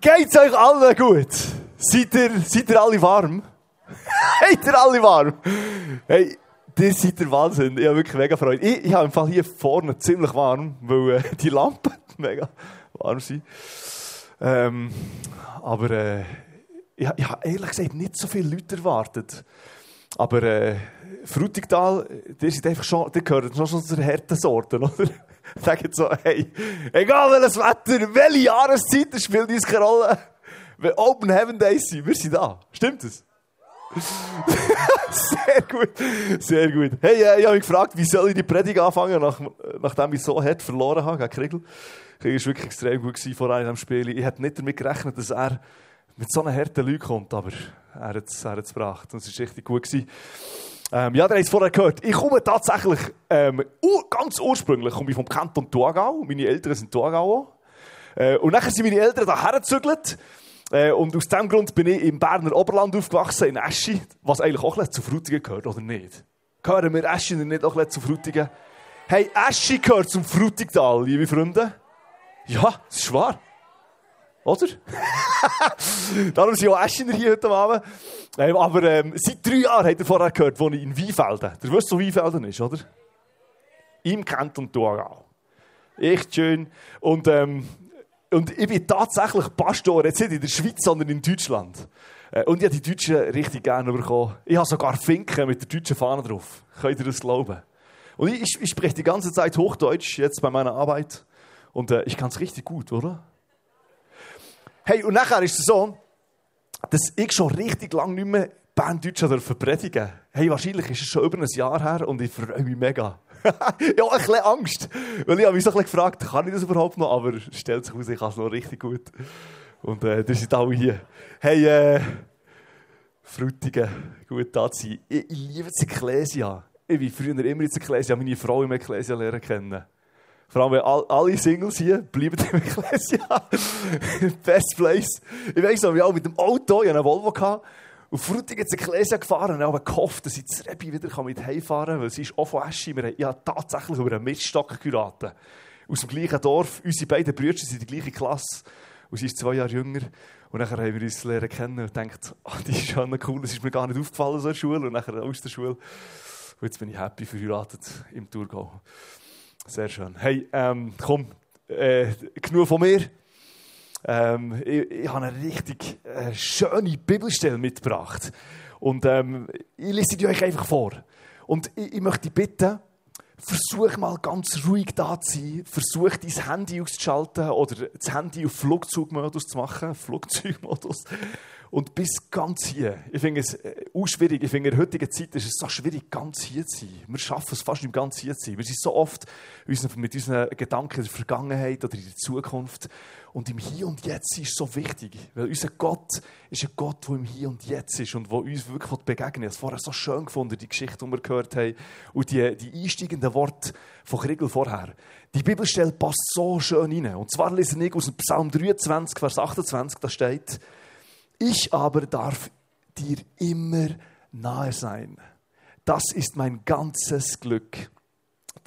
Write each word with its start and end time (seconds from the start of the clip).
Geht's 0.00 0.36
euch 0.36 0.52
allen 0.52 0.94
gut? 0.94 1.32
Seid 1.78 2.14
ihr, 2.14 2.30
seid 2.44 2.68
ihr 2.68 2.80
alle 2.80 3.00
warm? 3.00 3.42
Seid 4.40 4.66
ihr 4.66 4.78
alle 4.78 5.02
warm? 5.02 5.34
Hey, 6.06 6.36
ihr 6.78 6.92
seid 6.92 7.18
der 7.18 7.30
Wahnsinn. 7.30 7.78
Ich 7.78 7.86
habe 7.86 7.96
wirklich 7.96 8.16
mega 8.16 8.36
Freude. 8.36 8.66
Ich, 8.66 8.84
ich 8.84 8.92
habe 8.92 9.06
im 9.06 9.12
Fall 9.12 9.28
hier 9.28 9.44
vorne 9.44 9.96
ziemlich 9.96 10.34
warm, 10.34 10.76
weil 10.82 11.18
äh, 11.18 11.22
die 11.40 11.48
Lampen 11.48 11.92
mega 12.18 12.50
warm 12.94 13.20
sind. 13.20 13.42
Ähm, 14.40 14.90
aber 15.62 15.90
äh, 15.90 16.24
ich, 16.96 17.08
ich 17.16 17.28
habe 17.28 17.48
ehrlich 17.48 17.70
gesagt 17.70 17.94
nicht 17.94 18.16
so 18.18 18.26
viele 18.26 18.50
Leute 18.50 18.76
erwartet. 18.76 19.44
Aber 20.18 20.42
äh, 20.42 20.76
Frutigtal, 21.24 22.06
die 22.40 22.50
sind 22.50 22.66
einfach 22.66 22.84
schon, 22.84 23.10
die 23.12 23.24
gehören 23.24 23.54
schon 23.54 23.82
zu 23.82 23.96
den 23.96 24.04
harten 24.04 24.36
Sorten, 24.36 24.82
oder? 24.82 25.08
Sagen 25.62 25.88
so, 25.92 26.10
hey, 26.22 26.50
egal 26.92 27.30
welches 27.30 27.56
Wetter, 27.56 28.14
welche 28.14 28.38
Jahreszeit, 28.38 29.12
das 29.12 29.24
spielt 29.24 29.48
uns 29.50 29.64
keine 29.64 29.84
Rolle. 29.84 30.18
Wenn 30.78 30.92
Open 30.96 31.30
Heaven 31.30 31.58
Days 31.58 31.88
sind, 31.88 32.06
wir 32.06 32.14
sind 32.14 32.34
da. 32.34 32.60
Stimmt 32.72 33.04
das? 33.04 33.24
sehr 35.10 35.62
gut, 35.62 36.42
sehr 36.42 36.70
gut. 36.70 36.92
Hey, 37.00 37.22
äh, 37.22 37.40
ich 37.40 37.46
habe 37.46 37.56
mich 37.56 37.66
gefragt, 37.66 37.96
wie 37.96 38.04
soll 38.04 38.28
ich 38.28 38.34
die 38.34 38.42
Predigt 38.42 38.78
anfangen, 38.78 39.20
nach, 39.20 39.40
nachdem 39.80 40.12
ich 40.12 40.22
so 40.22 40.42
hart 40.42 40.60
verloren 40.60 41.04
habe 41.04 41.16
gegen 41.16 41.30
Kriegel. 41.30 41.62
Kriegel 42.18 42.40
war 42.40 42.46
wirklich 42.46 42.66
extrem 42.66 43.00
gut 43.00 43.18
vor 43.18 43.50
einem 43.54 43.76
Spiel. 43.76 44.08
Ich 44.08 44.24
hätte 44.24 44.42
nicht 44.42 44.58
damit 44.58 44.76
gerechnet, 44.76 45.16
dass 45.16 45.30
er 45.30 45.60
mit 46.16 46.30
so 46.30 46.42
einer 46.42 46.54
harten 46.54 46.84
Leute 46.84 46.98
kommt, 46.98 47.32
aber 47.32 47.50
er 47.94 48.08
hat 48.08 48.28
es 48.28 48.42
gebracht 48.42 49.12
und 49.12 49.22
es 49.22 49.38
war 49.38 49.44
richtig 49.44 49.64
gut. 49.64 49.84
Gewesen. 49.84 50.08
Ähm, 50.92 51.14
ja, 51.14 51.24
ihr 51.24 51.30
habt 51.30 51.40
es 51.40 51.48
vorher 51.48 51.70
gehört. 51.70 52.04
Ich 52.04 52.12
komme 52.12 52.42
tatsächlich, 52.42 53.00
ähm, 53.28 53.64
ganz 54.08 54.38
ursprünglich 54.38 54.94
komme 54.94 55.10
ich 55.10 55.16
vom 55.16 55.28
Kanton 55.28 55.70
Thurgau. 55.70 56.22
Meine 56.24 56.46
Eltern 56.46 56.74
sind 56.74 56.92
Thurgau. 56.92 57.52
Äh, 58.14 58.36
und 58.36 58.52
nachher 58.52 58.70
sind 58.70 58.84
meine 58.84 59.00
Eltern 59.00 59.24
hierher 59.24 59.60
gezügelt. 59.60 60.16
Äh, 60.70 60.92
und 60.92 61.14
aus 61.16 61.28
diesem 61.28 61.48
Grund 61.48 61.74
bin 61.74 61.86
ich 61.86 62.02
im 62.02 62.18
Berner 62.18 62.54
Oberland 62.54 62.94
aufgewachsen, 62.94 63.48
in 63.48 63.56
Eschi, 63.56 64.00
was 64.22 64.40
eigentlich 64.40 64.62
auch 64.62 64.84
zu 64.88 65.02
Frutigen 65.02 65.42
gehört, 65.42 65.66
oder 65.66 65.80
nicht? 65.80 66.24
Gehören 66.62 66.92
wir 66.94 67.04
Eschi 67.04 67.36
nicht 67.36 67.64
auch 67.64 67.84
zu 67.86 68.00
Frutigen? 68.00 68.48
Hey, 69.08 69.30
Eschi 69.48 69.78
gehört 69.78 70.08
zum 70.08 70.24
Frutigtal, 70.24 71.04
liebe 71.04 71.26
Freunde. 71.26 71.74
Ja, 72.46 72.74
das 72.88 72.98
ist 72.98 73.12
wahr. 73.12 73.40
Oder? 74.46 74.66
Darum 76.34 76.54
sind 76.54 76.68
auch 76.68 76.80
Eschiner 76.80 77.14
hier 77.14 77.32
heute 77.32 77.50
Abend. 77.50 77.82
Ähm, 78.38 78.56
aber 78.56 78.82
ähm, 78.84 79.12
seit 79.16 79.44
drei 79.44 79.56
Jahren 79.56 79.86
habt 79.86 79.98
ihr 79.98 80.06
vorher 80.06 80.30
gehört, 80.30 80.60
wo 80.60 80.68
ich 80.68 80.82
in 80.82 80.96
Weinfelden. 80.96 81.58
Du 81.60 81.72
weißt, 81.72 81.90
wo 81.90 81.98
Weinfelden 81.98 82.44
ist, 82.44 82.60
oder? 82.60 82.78
Im 84.04 84.24
Kanton 84.24 84.70
Thurgau. 84.70 85.24
Echt 85.96 86.32
schön. 86.32 86.68
Und, 87.00 87.26
ähm, 87.26 87.68
und 88.30 88.56
ich 88.56 88.68
bin 88.68 88.86
tatsächlich 88.86 89.46
Pastor, 89.56 90.04
jetzt 90.04 90.20
nicht 90.20 90.30
in 90.30 90.40
der 90.40 90.48
Schweiz, 90.48 90.76
sondern 90.78 91.08
in 91.08 91.22
Deutschland. 91.22 91.88
Äh, 92.30 92.44
und 92.44 92.62
ich 92.62 92.68
habe 92.68 92.80
die 92.80 92.88
Deutschen 92.88 93.16
richtig 93.16 93.64
gerne 93.64 93.92
bekommen. 93.92 94.36
Ich 94.44 94.56
habe 94.56 94.66
sogar 94.66 94.96
Finken 94.96 95.48
mit 95.48 95.60
der 95.60 95.80
deutschen 95.80 95.96
Fahne 95.96 96.22
drauf. 96.22 96.62
Könnt 96.80 97.00
ihr 97.00 97.06
das 97.06 97.18
glauben? 97.18 97.62
Und 98.16 98.28
ich, 98.28 98.56
ich 98.60 98.70
spreche 98.70 98.94
die 98.94 99.02
ganze 99.02 99.32
Zeit 99.32 99.58
Hochdeutsch 99.58 100.18
jetzt 100.18 100.40
bei 100.40 100.50
meiner 100.50 100.72
Arbeit. 100.72 101.26
Und 101.72 101.90
äh, 101.90 102.04
ich 102.04 102.16
kann 102.16 102.28
es 102.28 102.38
richtig 102.38 102.64
gut, 102.64 102.92
oder? 102.92 103.24
Hey, 104.88 105.02
und 105.02 105.14
nachher 105.14 105.42
ist 105.42 105.58
es 105.58 105.64
so, 105.64 105.98
dass 106.90 107.12
ich 107.16 107.32
schon 107.32 107.52
richtig 107.52 107.92
lange 107.92 108.14
nicht 108.14 108.24
mehr 108.24 108.50
Berndeutsch 108.72 109.24
predigen 109.58 110.12
Hey, 110.30 110.48
wahrscheinlich 110.48 110.88
ist 110.88 111.00
es 111.00 111.08
schon 111.08 111.24
über 111.24 111.38
ein 111.38 111.46
Jahr 111.56 111.82
her 111.82 112.06
und 112.06 112.22
ich 112.22 112.30
freue 112.30 112.62
mich 112.62 112.76
mega. 112.76 113.18
ja, 113.42 113.50
ein 113.50 114.18
bisschen 114.18 114.34
Angst. 114.36 114.88
Weil 115.26 115.40
ich 115.40 115.44
habe 115.44 115.56
mich 115.56 115.64
so 115.64 115.70
ein 115.70 115.76
bisschen 115.76 115.90
gefragt, 115.90 116.24
kann 116.24 116.46
ich 116.46 116.54
das 116.54 116.62
überhaupt 116.62 116.98
noch? 116.98 117.10
Aber 117.10 117.34
es 117.34 117.58
stellt 117.58 117.84
sich 117.84 117.96
aus, 117.96 118.08
ich 118.08 118.16
kann 118.16 118.28
es 118.28 118.36
noch 118.36 118.46
richtig 118.46 118.78
gut. 118.78 119.10
Und 119.82 120.04
äh, 120.04 120.22
das 120.22 120.38
sind 120.38 120.54
alle 120.54 120.76
hier. 120.76 121.00
Hey, 121.40 121.66
äh, 121.66 122.00
Frutigen, 123.24 123.88
gut 124.28 124.54
da 124.54 124.70
zu 124.70 124.86
sein. 124.86 125.00
Ich, 125.08 125.28
ich 125.28 125.48
liebe 125.48 125.68
das 125.68 125.82
Ecclesia. 125.82 126.62
Ich 126.86 127.00
bin 127.00 127.10
früher 127.10 127.44
immer 127.44 127.62
in 127.64 127.70
Ecclesia, 127.72 128.14
meine 128.14 128.36
Frau 128.36 128.62
im 128.62 128.70
Ecclesia 128.70 129.16
lernen 129.16 129.40
kennen. 129.40 129.84
Vor 130.48 130.62
allem, 130.62 130.80
all, 130.84 131.04
alle 131.08 131.36
Singles 131.36 131.78
hier 131.78 131.98
bleiben 131.98 132.36
im 132.52 132.58
Ecclesia. 132.58 133.26
Best 134.44 134.74
place. 134.76 135.20
Ich 135.54 135.62
weiss 135.62 135.82
noch, 135.82 135.94
wir 135.94 136.06
auch 136.06 136.12
mit 136.12 136.24
dem 136.24 136.38
Auto, 136.38 136.82
ich 136.82 136.88
hatte 136.88 136.98
einen 136.98 137.04
Volvo, 137.04 137.32
gehabt, 137.32 137.66
und 138.10 138.18
Frutigen 138.18 138.62
ins 138.62 138.72
Ecclesia 138.72 139.16
gefahren 139.16 139.56
und 139.56 139.62
habe 139.62 139.80
gehofft, 139.80 140.24
dass 140.26 140.36
ich 140.36 140.44
das 140.44 140.64
Rebbe 140.66 140.92
wieder 140.92 141.22
mit 141.24 141.44
heimfahren 141.44 141.94
kann, 141.94 142.00
weil 142.00 142.10
sie 142.10 142.22
ist 142.22 142.38
auch 142.38 142.46
von 142.46 142.62
Eschi. 142.62 142.94
Wir 142.94 143.26
haben 143.26 143.36
tatsächlich 143.44 143.98
über 143.98 144.12
einen 144.12 144.24
Miststock 144.24 144.80
geraten. 144.80 145.32
Aus 145.88 146.00
dem 146.00 146.08
gleichen 146.08 146.40
Dorf. 146.40 146.80
Unsere 146.84 147.06
beiden 147.06 147.34
Brüder 147.34 147.58
sind 147.58 147.72
in 147.72 147.86
der 147.86 147.86
gleichen 147.86 148.12
Klasse. 148.12 148.62
Und 149.10 149.18
sie 149.18 149.26
ist 149.26 149.38
zwei 149.38 149.54
Jahre 149.54 149.70
jünger. 149.70 150.00
Und 150.50 150.60
dann 150.60 150.70
haben 150.70 150.94
wir 150.94 151.02
uns 151.02 151.24
lernen 151.24 151.48
kennen 151.48 151.78
und 151.80 151.92
gedacht, 151.92 152.34
oh, 152.44 152.52
die 152.66 152.72
ist 152.72 152.90
schon 152.90 153.18
cool, 153.26 153.40
das 153.42 153.52
ist 153.52 153.62
mir 153.62 153.70
gar 153.70 153.86
nicht 153.86 153.98
aufgefallen 153.98 154.40
so 154.40 154.48
in 154.48 154.54
der 154.54 154.58
Schule. 154.58 154.86
Und 154.86 154.92
dann 154.94 155.20
aus 155.20 155.40
der 155.40 155.48
Schule. 155.48 155.70
Und 155.70 156.62
jetzt 156.62 156.78
bin 156.78 156.88
ich 156.88 156.98
happy 156.98 157.26
verheiratet 157.26 157.82
im 158.12 158.30
Thurgau. 158.30 158.80
Sehr 159.68 159.88
schön. 159.88 160.14
Hey, 160.16 160.48
ähm, 160.52 160.92
komm, 160.96 161.26
äh, 161.66 162.12
genug 162.40 162.68
von 162.68 162.80
mir. 162.80 163.00
Ähm, 164.04 164.62
ich, 164.64 164.88
ich 164.92 165.08
habe 165.08 165.26
eine 165.26 165.42
richtig 165.42 165.98
äh, 166.04 166.32
schöne 166.32 166.96
Bibelstelle 166.96 167.58
mitgebracht. 167.58 168.30
Und 168.78 169.04
ähm, 169.04 169.48
ich 169.76 169.92
lese 169.92 170.16
die 170.16 170.28
euch 170.28 170.44
einfach 170.44 170.64
vor. 170.66 170.92
Und 171.48 171.72
ich, 171.74 171.94
ich 171.94 172.00
möchte 172.00 172.30
bitten, 172.30 172.78
versuch 173.38 173.96
mal 173.98 174.16
ganz 174.18 174.66
ruhig 174.66 174.94
da 174.94 175.20
zu 175.20 175.38
sein. 175.38 175.64
Versuch 175.66 176.16
dein 176.16 176.48
Handy 176.48 176.80
auszuschalten 176.80 177.50
oder 177.50 177.88
das 177.88 178.14
Handy 178.14 178.46
auf 178.46 178.52
Flugzeugmodus 178.52 179.44
zu 179.44 179.58
machen. 179.58 179.94
Flugzeugmodus 179.94 181.04
und 181.70 181.94
bis 181.94 182.30
ganz 182.30 182.66
hier. 182.66 183.04
Ich 183.12 183.20
finde 183.20 183.40
es 183.40 183.54
äh, 183.54 183.84
auch 183.92 184.06
schwierig. 184.06 184.42
Ich 184.42 184.50
finde, 184.50 184.70
in 184.70 184.76
der 184.76 184.82
heutigen 184.82 185.10
Zeit 185.10 185.34
ist 185.34 185.46
es 185.46 185.56
so 185.58 185.68
schwierig, 185.68 186.10
ganz 186.10 186.42
hier 186.42 186.64
zu 186.64 186.86
sein. 186.86 187.02
Wir 187.06 187.18
schaffen 187.18 187.52
es 187.52 187.62
fast 187.62 187.82
nicht 187.82 187.92
ganz 187.92 188.18
hier 188.18 188.34
zu 188.34 188.50
sein. 188.50 188.58
Wir 188.58 188.64
sind 188.64 188.80
so 188.80 188.94
oft 188.94 189.26
mit 189.66 190.14
unseren 190.14 190.48
Gedanken 190.50 190.96
in 190.96 191.02
der 191.02 191.12
Vergangenheit 191.12 191.84
oder 191.84 191.94
in 191.94 192.04
der 192.04 192.14
Zukunft. 192.14 192.88
Und 193.36 193.50
im 193.50 193.58
Hier 193.58 193.86
und 193.86 194.06
Jetzt 194.06 194.38
ist 194.38 194.56
so 194.56 194.74
wichtig. 194.76 195.14
Weil 195.34 195.48
unser 195.48 195.68
Gott 195.68 196.22
ist 196.48 196.64
ein 196.64 196.70
Gott, 196.74 197.06
der 197.06 197.16
im 197.16 197.24
Hier 197.24 197.50
und 197.50 197.66
Jetzt 197.66 198.00
ist 198.00 198.14
und 198.14 198.30
der 198.30 198.38
uns 198.38 198.66
wirklich. 198.66 199.18
Ich 199.18 199.22
habe 199.22 199.44
es 199.44 199.56
vorher 199.58 199.78
so 199.78 199.92
schön 199.92 200.24
gefunden, 200.24 200.56
die 200.56 200.66
Geschichte, 200.66 201.04
die 201.04 201.10
wir 201.10 201.20
gehört 201.20 201.54
haben. 201.54 201.74
Und 202.14 202.30
die, 202.30 202.56
die 202.56 202.82
einsteigenden 202.82 203.34
Worte 203.34 203.74
von 204.06 204.20
Kriegel 204.20 204.48
vorher. 204.48 204.94
Die 205.34 205.42
Bibelstelle 205.42 205.92
passt 205.92 206.32
so 206.32 206.58
schön 206.60 206.90
rein. 206.90 207.14
Und 207.14 207.30
zwar 207.30 207.52
lese 207.52 207.78
ich 207.84 207.94
aus 207.94 208.06
dem 208.06 208.14
Psalm 208.14 208.50
23, 208.50 209.18
Vers 209.18 209.38
28, 209.38 209.98
da 210.00 210.08
steht, 210.08 210.58
ich 211.38 211.74
aber 211.74 212.06
darf 212.06 212.50
dir 212.96 213.18
immer 213.36 213.88
nahe 214.32 214.72
sein. 214.72 215.18
Das 215.84 216.04
ist 216.14 216.36
mein 216.36 216.64
ganzes 216.64 217.38
Glück. 217.38 217.90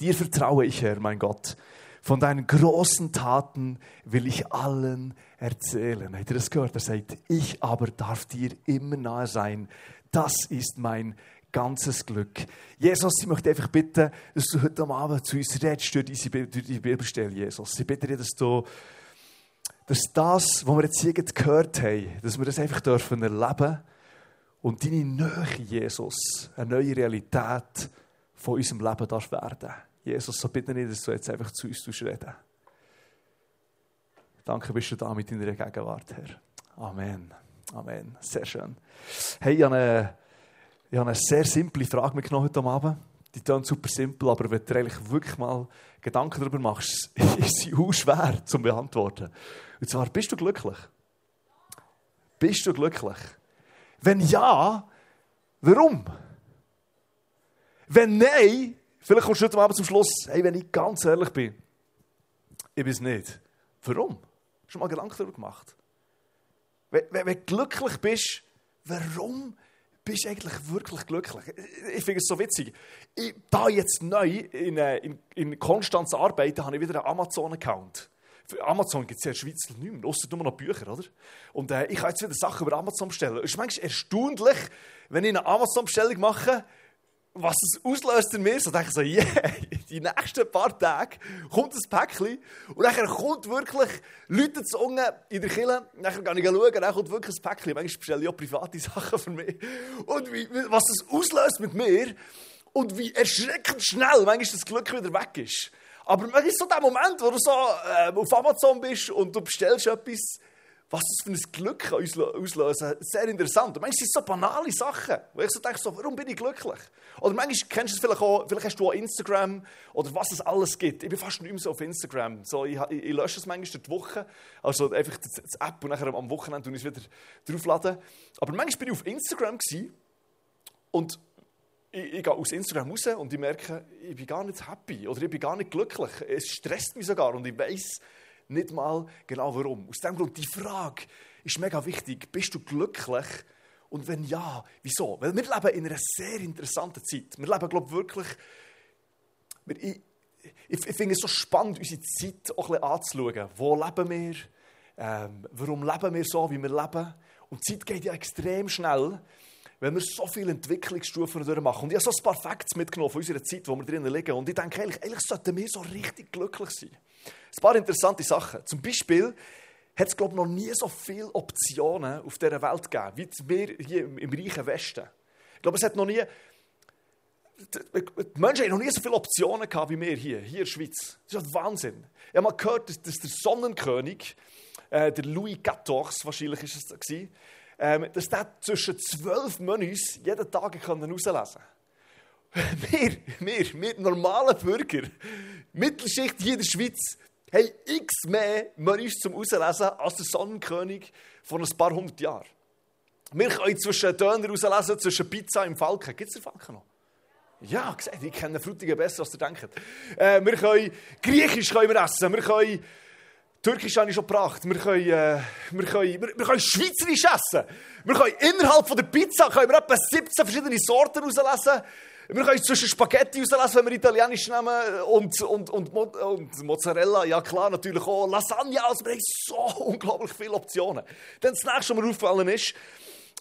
Dir 0.00 0.14
vertraue 0.14 0.64
ich, 0.64 0.80
Herr, 0.80 1.00
mein 1.00 1.18
Gott. 1.18 1.56
Von 2.02 2.20
deinen 2.20 2.46
großen 2.46 3.12
Taten 3.12 3.78
will 4.04 4.26
ich 4.26 4.52
allen 4.52 5.14
erzählen. 5.38 6.16
Habt 6.16 6.30
ihr 6.30 6.34
das 6.34 6.50
gehört? 6.50 6.74
Er 6.74 6.80
sagt, 6.80 7.18
ich 7.28 7.62
aber 7.62 7.86
darf 7.88 8.24
dir 8.24 8.50
immer 8.66 8.96
nahe 8.96 9.26
sein. 9.26 9.68
Das 10.10 10.46
ist 10.48 10.78
mein 10.78 11.14
ganzes 11.52 12.06
Glück. 12.06 12.46
Jesus, 12.78 13.14
ich 13.20 13.26
möchte 13.26 13.50
einfach 13.50 13.68
bitten, 13.68 14.10
dass 14.34 14.46
du 14.46 14.62
heute 14.62 14.88
Abend 14.88 15.26
zu 15.26 15.36
uns 15.36 15.62
redest 15.62 15.94
durch 15.94 16.04
die 16.04 16.80
Bibelstelle, 16.80 17.32
Jesus. 17.32 17.78
Ich 17.78 17.86
bitte 17.86 18.06
dir, 18.06 18.16
dass 18.16 18.30
du 18.30 18.64
dass 19.90 20.02
das, 20.14 20.64
was 20.64 20.76
wir 20.76 20.84
jetzt 20.84 21.00
hier 21.00 21.12
gehört 21.12 21.82
haben, 21.82 22.06
dass 22.22 22.38
wir 22.38 22.44
das 22.44 22.60
einfach 22.60 22.80
dürfen 22.80 23.24
erleben 23.24 23.80
und 24.62 24.84
deine 24.84 25.04
Nähe, 25.04 25.46
Jesus, 25.58 26.48
eine 26.56 26.76
neue 26.76 26.96
Realität 26.96 27.90
von 28.34 28.54
unserem 28.54 28.80
Leben 28.86 29.08
darf 29.08 29.32
werden. 29.32 29.70
Jesus, 30.10 30.36
so 30.36 30.48
bitte 30.48 30.78
ich, 30.78 30.88
dass 30.88 31.02
du 31.02 31.12
jetzt 31.12 31.30
einfach 31.30 31.50
zu 31.50 31.66
uns 31.68 32.02
reden 32.02 32.34
Danke, 34.44 34.72
bist 34.72 34.90
du 34.90 34.96
da 34.96 35.14
mit 35.14 35.30
deiner 35.30 35.52
Gegenwart, 35.52 36.12
Herr. 36.12 36.40
Amen. 36.76 37.32
Amen. 37.72 38.16
Sehr 38.20 38.44
schön. 38.44 38.76
Hey, 39.40 39.54
ich 39.54 39.62
habe 39.62 39.76
eine, 39.76 40.14
ich 40.90 40.98
habe 40.98 41.10
eine 41.10 41.18
sehr 41.18 41.44
simple 41.44 41.84
Frage 41.84 42.16
mitgenommen 42.16 42.48
heute 42.48 42.60
Abend. 42.64 42.96
Die 43.34 43.40
klingt 43.40 43.66
super 43.66 43.88
simpel, 43.88 44.28
aber 44.28 44.50
wenn 44.50 44.64
du 44.64 44.74
eigentlich 44.74 45.10
wirklich 45.10 45.38
mal 45.38 45.68
Gedanken 46.00 46.40
darüber 46.40 46.58
machst, 46.58 47.10
ist 47.38 47.60
sie 47.60 47.74
auch 47.74 47.92
schwer 47.92 48.44
zu 48.44 48.58
beantworten. 48.58 49.30
Und 49.80 49.88
zwar, 49.88 50.06
bist 50.06 50.32
du 50.32 50.36
glücklich? 50.36 50.78
Bist 52.40 52.66
du 52.66 52.72
glücklich? 52.72 53.18
Wenn 54.00 54.20
ja, 54.20 54.88
warum? 55.60 56.04
Wenn 57.86 58.18
nein, 58.18 58.79
vielleicht 59.00 59.26
kommst 59.26 59.40
du 59.40 59.46
heute 59.46 59.58
Abend 59.58 59.76
zum 59.76 59.84
Schluss, 59.84 60.08
hey, 60.26 60.42
wenn 60.44 60.54
ich 60.54 60.70
ganz 60.70 61.04
ehrlich 61.04 61.30
bin, 61.30 61.54
ich 62.74 62.84
bin 62.84 62.92
es 62.92 63.00
nicht. 63.00 63.40
Warum? 63.82 64.18
Hast 64.64 64.74
du 64.74 64.78
mal 64.78 64.88
Gedanken 64.88 65.14
darüber 65.16 65.32
gemacht? 65.32 65.74
Wenn, 66.90 67.26
du 67.26 67.36
glücklich 67.36 67.96
bist, 67.98 68.42
warum 68.84 69.56
bist 70.04 70.24
du 70.24 70.28
eigentlich 70.28 70.70
wirklich 70.70 71.06
glücklich? 71.06 71.44
Ich 71.94 72.04
finde 72.04 72.18
es 72.18 72.26
so 72.26 72.38
witzig. 72.38 72.72
Ich, 73.14 73.34
da 73.48 73.68
jetzt 73.68 74.02
neu 74.02 74.28
in, 74.28 74.76
äh, 74.76 74.98
in, 74.98 75.18
in 75.34 75.58
Konstanz 75.58 76.14
arbeite, 76.14 76.64
habe 76.64 76.76
ich 76.76 76.82
wieder 76.82 77.00
einen 77.00 77.18
Amazon-Account. 77.18 78.10
Amazon 78.62 79.06
gibt 79.06 79.18
es 79.18 79.24
ja 79.24 79.30
in 79.30 79.34
der 79.34 79.38
Schweiz 79.38 79.70
nicht 79.70 79.92
mehr, 79.92 80.08
außer 80.08 80.26
nur 80.30 80.44
noch 80.44 80.52
Bücher, 80.52 80.92
oder? 80.92 81.04
Und 81.52 81.70
äh, 81.70 81.86
ich 81.86 81.98
kann 81.98 82.10
jetzt 82.10 82.22
wieder 82.22 82.34
Sachen 82.34 82.66
über 82.66 82.76
Amazon 82.76 83.08
bestellen. 83.08 83.38
Es 83.38 83.52
ist 83.52 83.56
manchmal 83.56 83.84
erstaunlich, 83.84 84.56
wenn 85.08 85.24
ich 85.24 85.30
eine 85.30 85.46
Amazon-Bestellung 85.46 86.18
mache, 86.18 86.64
was 87.34 87.54
es 87.62 87.84
auslöst 87.84 88.34
in 88.34 88.42
mir, 88.42 88.58
so 88.60 88.70
denke 88.70 88.88
ich 88.88 88.94
so, 88.94 89.00
yeah, 89.02 89.24
die 89.90 90.00
nächsten 90.00 90.50
paar 90.50 90.76
Tage 90.76 91.16
kommt 91.50 91.74
ein 91.74 91.88
Päckchen 91.88 92.38
und 92.74 92.82
dann 92.82 93.06
kommt 93.06 93.48
wirklich 93.48 93.90
Leute 94.28 94.64
zu 94.64 94.78
unten 94.78 95.04
in 95.28 95.40
der 95.40 95.50
Kille, 95.50 95.88
dann 96.00 96.24
kann 96.24 96.36
ich 96.36 96.44
schauen, 96.44 96.72
dann 96.72 96.94
kommt 96.94 97.10
wirklich 97.10 97.36
ein 97.36 97.42
Päckchen. 97.42 97.74
Manchmal 97.74 97.98
bestelle 97.98 98.22
ich 98.22 98.28
auch 98.28 98.36
private 98.36 98.78
Sachen 98.80 99.18
für 99.18 99.30
mich. 99.30 99.56
Und 100.06 100.32
wie, 100.32 100.48
was 100.68 100.82
es 100.90 101.08
auslöst 101.08 101.60
mit 101.60 101.74
mir 101.74 102.14
und 102.72 102.98
wie 102.98 103.12
erschreckend 103.14 103.82
schnell 103.82 104.22
manchmal 104.24 104.52
das 104.52 104.64
Glück 104.64 104.92
wieder 104.92 105.12
weg 105.12 105.38
ist. 105.38 105.70
Aber 106.06 106.22
manchmal 106.22 106.46
ist 106.46 106.58
so 106.58 106.66
der 106.66 106.80
Moment, 106.80 107.20
wo 107.20 107.30
du 107.30 107.38
so 107.38 107.50
äh, 107.50 108.12
auf 108.12 108.32
Amazon 108.32 108.80
bist 108.80 109.10
und 109.10 109.34
du 109.34 109.40
bestellst 109.40 109.86
etwas, 109.86 110.40
was 110.90 111.02
das 111.02 111.24
für 111.24 111.30
ein 111.30 111.52
Glück 111.52 111.78
kann 111.78 112.02
auslösen. 112.02 112.94
Sehr 113.00 113.28
interessant. 113.28 113.76
Und 113.76 113.80
manchmal 113.80 113.92
sind 113.92 114.06
es 114.06 114.12
so 114.12 114.22
banale 114.22 114.72
Sachen, 114.72 115.18
wo 115.34 115.40
ich 115.40 115.50
so 115.50 115.60
denke, 115.60 115.78
so, 115.78 115.96
warum 115.96 116.16
bin 116.16 116.28
ich 116.28 116.36
glücklich? 116.36 116.80
Oder 117.20 117.34
manchmal 117.34 117.68
kennst 117.68 117.94
du 117.94 117.96
es 117.96 118.00
vielleicht 118.00 118.20
auch, 118.20 118.48
vielleicht 118.48 118.66
hast 118.66 118.80
du 118.80 118.88
auch 118.88 118.92
Instagram 118.92 119.64
oder 119.92 120.12
was 120.14 120.32
es 120.32 120.40
alles 120.40 120.76
gibt. 120.76 121.04
Ich 121.04 121.08
bin 121.08 121.18
fast 121.18 121.42
nicht 121.42 121.52
mehr 121.52 121.60
so 121.60 121.70
auf 121.70 121.80
Instagram. 121.80 122.44
So, 122.44 122.64
ich, 122.64 122.76
ich, 122.90 123.04
ich 123.04 123.12
lösche 123.12 123.38
es 123.38 123.46
manchmal 123.46 123.80
die 123.80 123.90
Woche, 123.90 124.26
also 124.62 124.90
einfach 124.90 125.16
die 125.16 125.28
App 125.60 125.84
und 125.84 125.90
nachher 125.90 126.12
am 126.12 126.28
Wochenende 126.28 126.68
tue 126.68 126.76
ich 126.76 126.84
es 126.84 126.92
wieder 126.92 127.06
draufladen. 127.46 127.98
Aber 128.40 128.52
manchmal 128.52 128.78
bin 128.78 128.88
ich 128.88 128.92
auf 128.92 129.06
Instagram 129.06 129.58
und 130.90 131.20
ich, 131.92 132.14
ich, 132.14 132.22
gehe 132.22 132.32
aus 132.32 132.50
Instagram 132.50 132.90
raus 132.90 133.06
und 133.06 133.32
ich 133.32 133.38
merke, 133.38 133.84
ich 134.02 134.16
bin 134.16 134.26
gar 134.26 134.42
nicht 134.42 134.68
happy 134.68 135.06
oder 135.06 135.22
ich 135.22 135.30
bin 135.30 135.38
gar 135.38 135.56
nicht 135.56 135.70
glücklich. 135.70 136.10
Es 136.28 136.46
stresst 136.46 136.96
mich 136.96 137.06
sogar 137.06 137.32
und 137.34 137.46
ich 137.46 137.56
weiß 137.56 138.00
nicht 138.50 138.72
mal 138.72 139.06
genau 139.26 139.54
warum. 139.54 139.88
Aus 139.88 139.98
dem 139.98 140.16
Grund, 140.16 140.36
die 140.36 140.46
Frage 140.46 141.04
ist 141.44 141.58
mega 141.58 141.84
wichtig. 141.84 142.30
Bist 142.32 142.54
du 142.54 142.60
glücklich? 142.60 143.26
Und 143.88 144.06
wenn 144.06 144.24
ja, 144.24 144.64
wieso? 144.82 145.18
Weil 145.20 145.34
wir 145.34 145.42
leben 145.42 145.78
in 145.78 145.86
einer 145.86 145.98
sehr 145.98 146.40
interessanten 146.40 147.02
Zeit. 147.04 147.36
Wir 147.38 147.46
leben, 147.46 147.68
glaube 147.68 147.86
ich, 147.88 147.92
wirklich... 147.92 148.26
Ich, 149.66 150.00
ich, 150.68 150.86
ich 150.86 150.96
finde 150.96 151.14
es 151.14 151.20
so 151.20 151.28
spannend, 151.28 151.78
unsere 151.78 152.00
Zeit 152.00 152.56
auch 152.56 152.70
ein 152.70 152.80
bisschen 152.80 152.82
anzuschauen. 152.82 153.48
Wo 153.56 153.76
leben 153.76 154.10
wir? 154.10 154.36
Ähm, 154.96 155.46
warum 155.52 155.82
leben 155.82 156.14
wir 156.14 156.24
so, 156.24 156.50
wie 156.50 156.62
wir 156.62 156.68
leben? 156.68 157.14
Und 157.48 157.60
die 157.66 157.72
Zeit 157.72 157.86
geht 157.86 158.04
ja 158.04 158.12
extrem 158.12 158.68
schnell 158.68 159.20
wenn 159.80 159.94
wir 159.94 160.02
so 160.02 160.26
viele 160.26 160.52
Entwicklungsstufen 160.52 161.42
durchmachen. 161.42 161.84
Und 161.84 161.92
ich 161.92 161.96
habe 161.96 162.04
so 162.04 162.10
ein 162.10 162.22
paar 162.22 162.40
Facts 162.40 162.76
mitgenommen 162.76 163.10
von 163.10 163.20
unserer 163.20 163.42
Zeit, 163.42 163.66
wo 163.66 163.74
wir 163.74 163.84
drinnen 163.84 164.12
liegen. 164.12 164.32
Und 164.32 164.48
ich 164.48 164.54
denke, 164.54 164.82
eigentlich, 164.82 165.02
eigentlich 165.02 165.20
sollten 165.26 165.56
wir 165.56 165.66
so 165.68 165.80
richtig 165.80 166.30
glücklich 166.30 166.70
sein. 166.70 166.90
Ein 167.56 167.60
paar 167.60 167.76
interessante 167.76 168.22
Sachen. 168.22 168.64
Zum 168.66 168.80
Beispiel 168.80 169.34
hat 169.96 170.08
es, 170.08 170.16
glaube 170.16 170.32
ich, 170.32 170.36
noch 170.36 170.46
nie 170.46 170.70
so 170.72 170.88
viele 170.88 171.34
Optionen 171.34 172.22
auf 172.22 172.38
dieser 172.38 172.62
Welt 172.62 172.90
gegeben, 172.90 173.30
wie 173.44 173.48
wir 173.48 173.76
hier 173.86 174.04
im, 174.04 174.30
reichen 174.30 174.66
Westen. 174.66 175.04
Ich 175.56 175.62
glaube, 175.62 175.76
es 175.76 175.82
hat 175.82 175.96
noch 175.96 176.06
nie... 176.06 176.22
Die 177.94 178.40
Menschen 178.40 178.64
haben 178.64 178.70
noch 178.70 178.78
nie 178.78 178.90
so 178.90 179.02
viele 179.02 179.14
Optionen 179.14 179.68
gehabt 179.68 179.90
wie 179.90 180.00
wir 180.00 180.16
hier, 180.16 180.40
hier 180.40 180.60
in 180.60 180.64
der 180.64 180.70
Schweiz. 180.70 181.18
Das 181.30 181.42
ist 181.42 181.52
Wahnsinn. 181.52 182.06
Ich 182.28 182.36
habe 182.36 182.44
mal 182.44 182.56
gehört, 182.56 182.88
dass, 182.88 183.02
dass 183.02 183.16
der 183.16 183.30
Sonnenkönig, 183.30 184.34
äh, 184.88 185.12
der 185.12 185.24
Louis 185.24 185.58
XIV, 185.62 186.24
wahrscheinlich 186.24 186.62
ist 186.62 186.76
es 186.76 186.86
da 186.86 186.96
gewesen, 186.96 187.30
ähm, 187.78 188.06
dass 188.12 188.28
der 188.28 188.54
zwischen 188.60 188.98
zwölf 188.98 189.58
Menüs 189.58 190.20
jeden 190.24 190.50
Tag 190.50 190.76
herauslesen 190.76 191.34
kann. 191.34 191.62
Wir, 192.90 193.16
wir, 193.38 193.80
wir 193.80 194.00
normalen 194.00 194.58
Bürger, 194.58 195.08
Mittelschicht 195.72 196.34
hier 196.40 196.54
in 196.54 196.58
der 196.58 196.66
Schweiz, 196.66 196.98
haben 197.52 197.68
x 197.86 198.24
mehr 198.26 198.66
Menüs 198.76 199.14
zum 199.14 199.34
Auslesen 199.34 199.88
als 199.88 200.16
der 200.16 200.26
Sonnenkönig 200.26 201.12
von 201.42 201.62
ein 201.62 201.76
paar 201.76 201.90
hundert 201.90 202.20
Jahren. 202.20 202.46
Wir 203.32 203.48
können 203.48 203.78
zwischen 203.78 204.16
Döner 204.16 204.50
auslesen, 204.50 204.98
zwischen 204.98 205.30
Pizza 205.30 205.64
im 205.64 205.76
Falken. 205.76 206.16
Gibt 206.16 206.28
es 206.28 206.34
den 206.34 206.42
Falken 206.42 206.74
noch? 206.74 206.84
Ja, 207.60 207.92
gesagt, 207.92 208.22
ich 208.22 208.32
kenne 208.32 208.58
Frutigen 208.58 208.96
besser, 208.96 209.22
als 209.22 209.34
ihr 209.34 209.38
denkt. 209.38 209.68
Äh, 210.16 210.44
wir 210.44 210.56
können 210.56 210.92
Griechisch 211.22 211.70
können 211.70 211.90
wir 211.90 212.02
essen, 212.02 212.32
wir 212.32 212.42
können 212.42 212.82
Türkisch 213.62 213.94
habe 213.98 214.08
ich 214.08 214.14
schon 214.14 214.26
gebracht. 214.26 214.64
Wir 214.64 214.74
können, 214.74 215.06
äh, 215.06 215.38
wir, 215.70 215.84
können, 215.84 216.22
wir, 216.22 216.32
wir, 216.34 216.46
können 216.46 216.60
Schweizerisch 216.60 217.24
essen. 217.24 217.66
Wir 218.04 218.14
können 218.14 218.34
innerhalb 218.40 218.88
von 218.88 218.96
der 218.96 219.04
Pizza 219.04 219.50
können 219.50 219.68
wir 219.68 219.76
etwa 219.76 219.96
17 219.96 220.46
verschiedene 220.46 220.78
Sorten 220.78 221.22
auslesen. 221.22 221.82
Wir 222.32 222.44
können 222.44 222.62
zwischen 222.62 222.86
Spaghetti 222.86 223.40
auslesen, 223.40 223.74
wenn 223.74 223.86
wir 223.86 223.92
Italienisch 223.92 224.46
nehmen, 224.46 225.02
und, 225.02 225.40
und, 225.42 225.68
und, 225.68 225.88
und 225.92 226.62
Mozzarella, 226.62 227.24
ja 227.24 227.40
klar, 227.40 227.70
natürlich 227.70 228.06
auch 228.06 228.28
Lasagne. 228.28 228.84
Also 228.84 229.04
wir 229.04 229.12
haben 229.12 229.20
so 229.20 229.82
unglaublich 229.82 230.32
viele 230.32 230.52
Optionen. 230.52 231.02
Dann 231.40 231.54
das 231.54 231.64
nächste, 231.64 231.96
was 231.96 232.02
mir 232.02 232.08
aufgefallen 232.08 232.46
ist, 232.46 232.72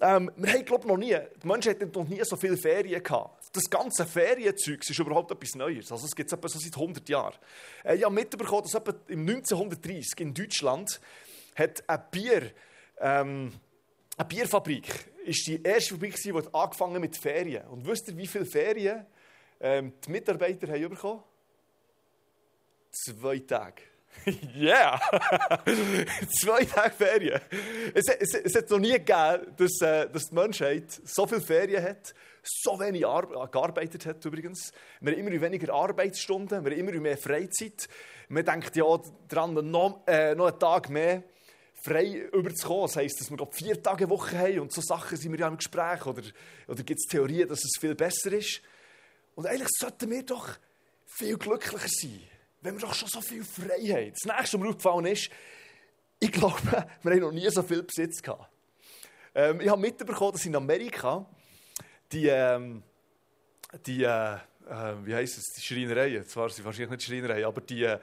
ähm, 0.02 0.32
wir 0.36 0.54
haben, 0.54 0.66
glaube 0.66 0.88
noch 0.88 0.98
nie, 0.98 1.16
die 1.16 1.48
Menschheit 1.48 1.80
hat 1.80 1.94
noch 1.94 2.08
nie 2.08 2.24
so 2.24 2.36
viele 2.36 2.58
Ferien 2.58 3.04
gehabt. 3.04 3.50
Das 3.54 3.70
ganze 3.70 4.08
Ferienzeug 4.08 4.82
ist 4.90 4.98
überhaupt 4.98 5.30
etwas 5.30 5.54
Neues. 5.54 5.92
Also 5.92 6.08
es 6.08 6.16
gibt 6.16 6.32
es 6.32 6.38
etwa 6.38 6.48
so 6.48 6.58
seit 6.58 6.74
100 6.76 7.08
Jahren. 7.10 7.36
Äh, 7.84 7.98
ich 7.98 8.04
habe 8.04 8.16
mitbekommen, 8.16 8.64
dass 8.64 8.74
etwa 8.74 8.94
im 9.08 9.20
1930 9.22 10.20
in 10.20 10.34
Deutschland 10.34 11.00
hat 11.56 11.84
ein 11.88 12.02
Bier, 12.10 12.52
ähm, 13.00 13.54
eine 14.18 14.28
Bierfabrik 14.28 15.09
ist 15.26 15.48
die 15.48 15.62
erste 15.62 15.94
Fabrik, 15.94 16.16
die 16.16 16.34
angefangen 16.54 17.02
mit 17.02 17.18
Ferien. 17.18 17.68
Und 17.68 17.86
wisst 17.86 18.08
ihr, 18.08 18.18
wie 18.18 18.28
viele 18.28 18.46
Ferien 18.46 19.06
ähm, 19.60 19.94
die 20.06 20.12
Mitarbeiter 20.12 20.68
haben 20.68 20.90
bekommen? 20.90 21.24
Zwei 22.92 23.40
Tage. 23.40 23.84
Yeah! 24.56 25.00
Zwei 26.42 26.66
Tage 26.66 26.96
Ferien. 26.96 27.40
Es, 27.94 28.08
es, 28.08 28.34
es, 28.34 28.56
hat 28.56 28.70
noch 28.70 28.80
nie 28.80 28.92
gegeben, 28.92 29.54
dass, 29.56 29.82
äh, 29.82 30.10
dass 30.10 30.30
die 30.30 30.36
Menschheit 30.36 30.92
so 31.04 31.28
viele 31.28 31.42
Ferien 31.42 31.84
hat, 31.84 32.14
so 32.44 32.80
wenig 32.80 33.06
Ar 33.06 33.28
gearbeitet 33.50 34.06
hat 34.06 34.26
übrigens. 34.26 34.72
Wir 35.00 35.14
haben 35.14 35.28
immer 35.28 35.42
weniger 35.42 35.74
Arbeitsstunden, 35.74 36.66
wir 36.66 36.72
haben 36.72 36.80
immer 36.80 37.00
mehr 37.00 37.18
Freizeit. 37.18 37.88
Man 38.30 38.46
denkt 38.46 38.76
ja 38.76 38.86
daran, 39.28 39.54
noch, 39.70 40.02
äh, 40.08 40.36
noch 40.36 40.48
einen 40.48 40.60
Tag 40.60 40.90
mehr 40.90 41.24
frei 41.82 42.30
überzukommen. 42.32 42.84
Das 42.84 42.96
heisst, 42.96 43.20
dass 43.20 43.30
wir 43.30 43.38
noch 43.38 43.54
vier 43.54 43.82
Tage 43.82 44.10
Woche 44.10 44.38
haben 44.38 44.60
und 44.60 44.74
so 44.74 44.82
Sachen 44.82 45.18
sind 45.18 45.32
wir 45.32 45.40
ja 45.40 45.48
im 45.48 45.58
Gespräch. 45.58 46.06
Oder, 46.06 46.24
oder 46.68 46.84
gibt 46.84 47.00
es 47.00 47.08
Theorien, 47.10 47.48
dass 47.48 47.64
es 47.64 47.80
viel 47.80 47.96
besser 47.96 48.32
ist? 48.34 48.62
Und 49.36 49.48
eigentlich 49.48 49.70
sollten 49.78 50.10
wir 50.10 50.24
doch 50.24 50.50
viel 51.06 51.38
glücklicher 51.38 51.88
sein 51.88 52.22
wenn 52.62 52.76
wir 52.76 52.82
doch 52.82 52.94
schon 52.94 53.10
so 53.10 53.22
viel 53.22 53.44
frei 53.44 53.80
haben. 53.88 54.12
Das 54.12 54.38
nächste, 54.38 54.58
was 54.58 54.64
mir 54.64 54.70
aufgefallen 54.70 55.06
ist, 55.06 55.30
ich 56.20 56.32
glaube, 56.32 56.60
wir 57.04 57.12
haben 57.12 57.20
noch 57.20 57.32
nie 57.32 57.50
so 57.50 57.64
viel 57.64 57.84
Besitz 57.84 58.22
gehabt. 58.22 58.50
Ähm, 59.34 59.62
ich 59.62 59.70
habe 59.70 59.80
mitbekommen, 59.80 60.34
dass 60.34 60.46
in 60.46 60.56
Amerika 60.56 61.26
die, 62.12 62.28
ähm, 62.28 62.84
die 63.86 64.04
äh, 64.04 64.34
äh, 64.34 64.96
wie 65.04 65.16
heisst 65.16 65.38
es, 65.38 65.46
die 65.56 65.62
Schreinereien, 65.62 66.26
zwar 66.28 66.50
sind 66.50 66.66
wahrscheinlich 66.66 66.92
nicht 66.92 67.04
Schreinereien, 67.04 67.46
aber 67.46 67.62
die, 67.62 67.96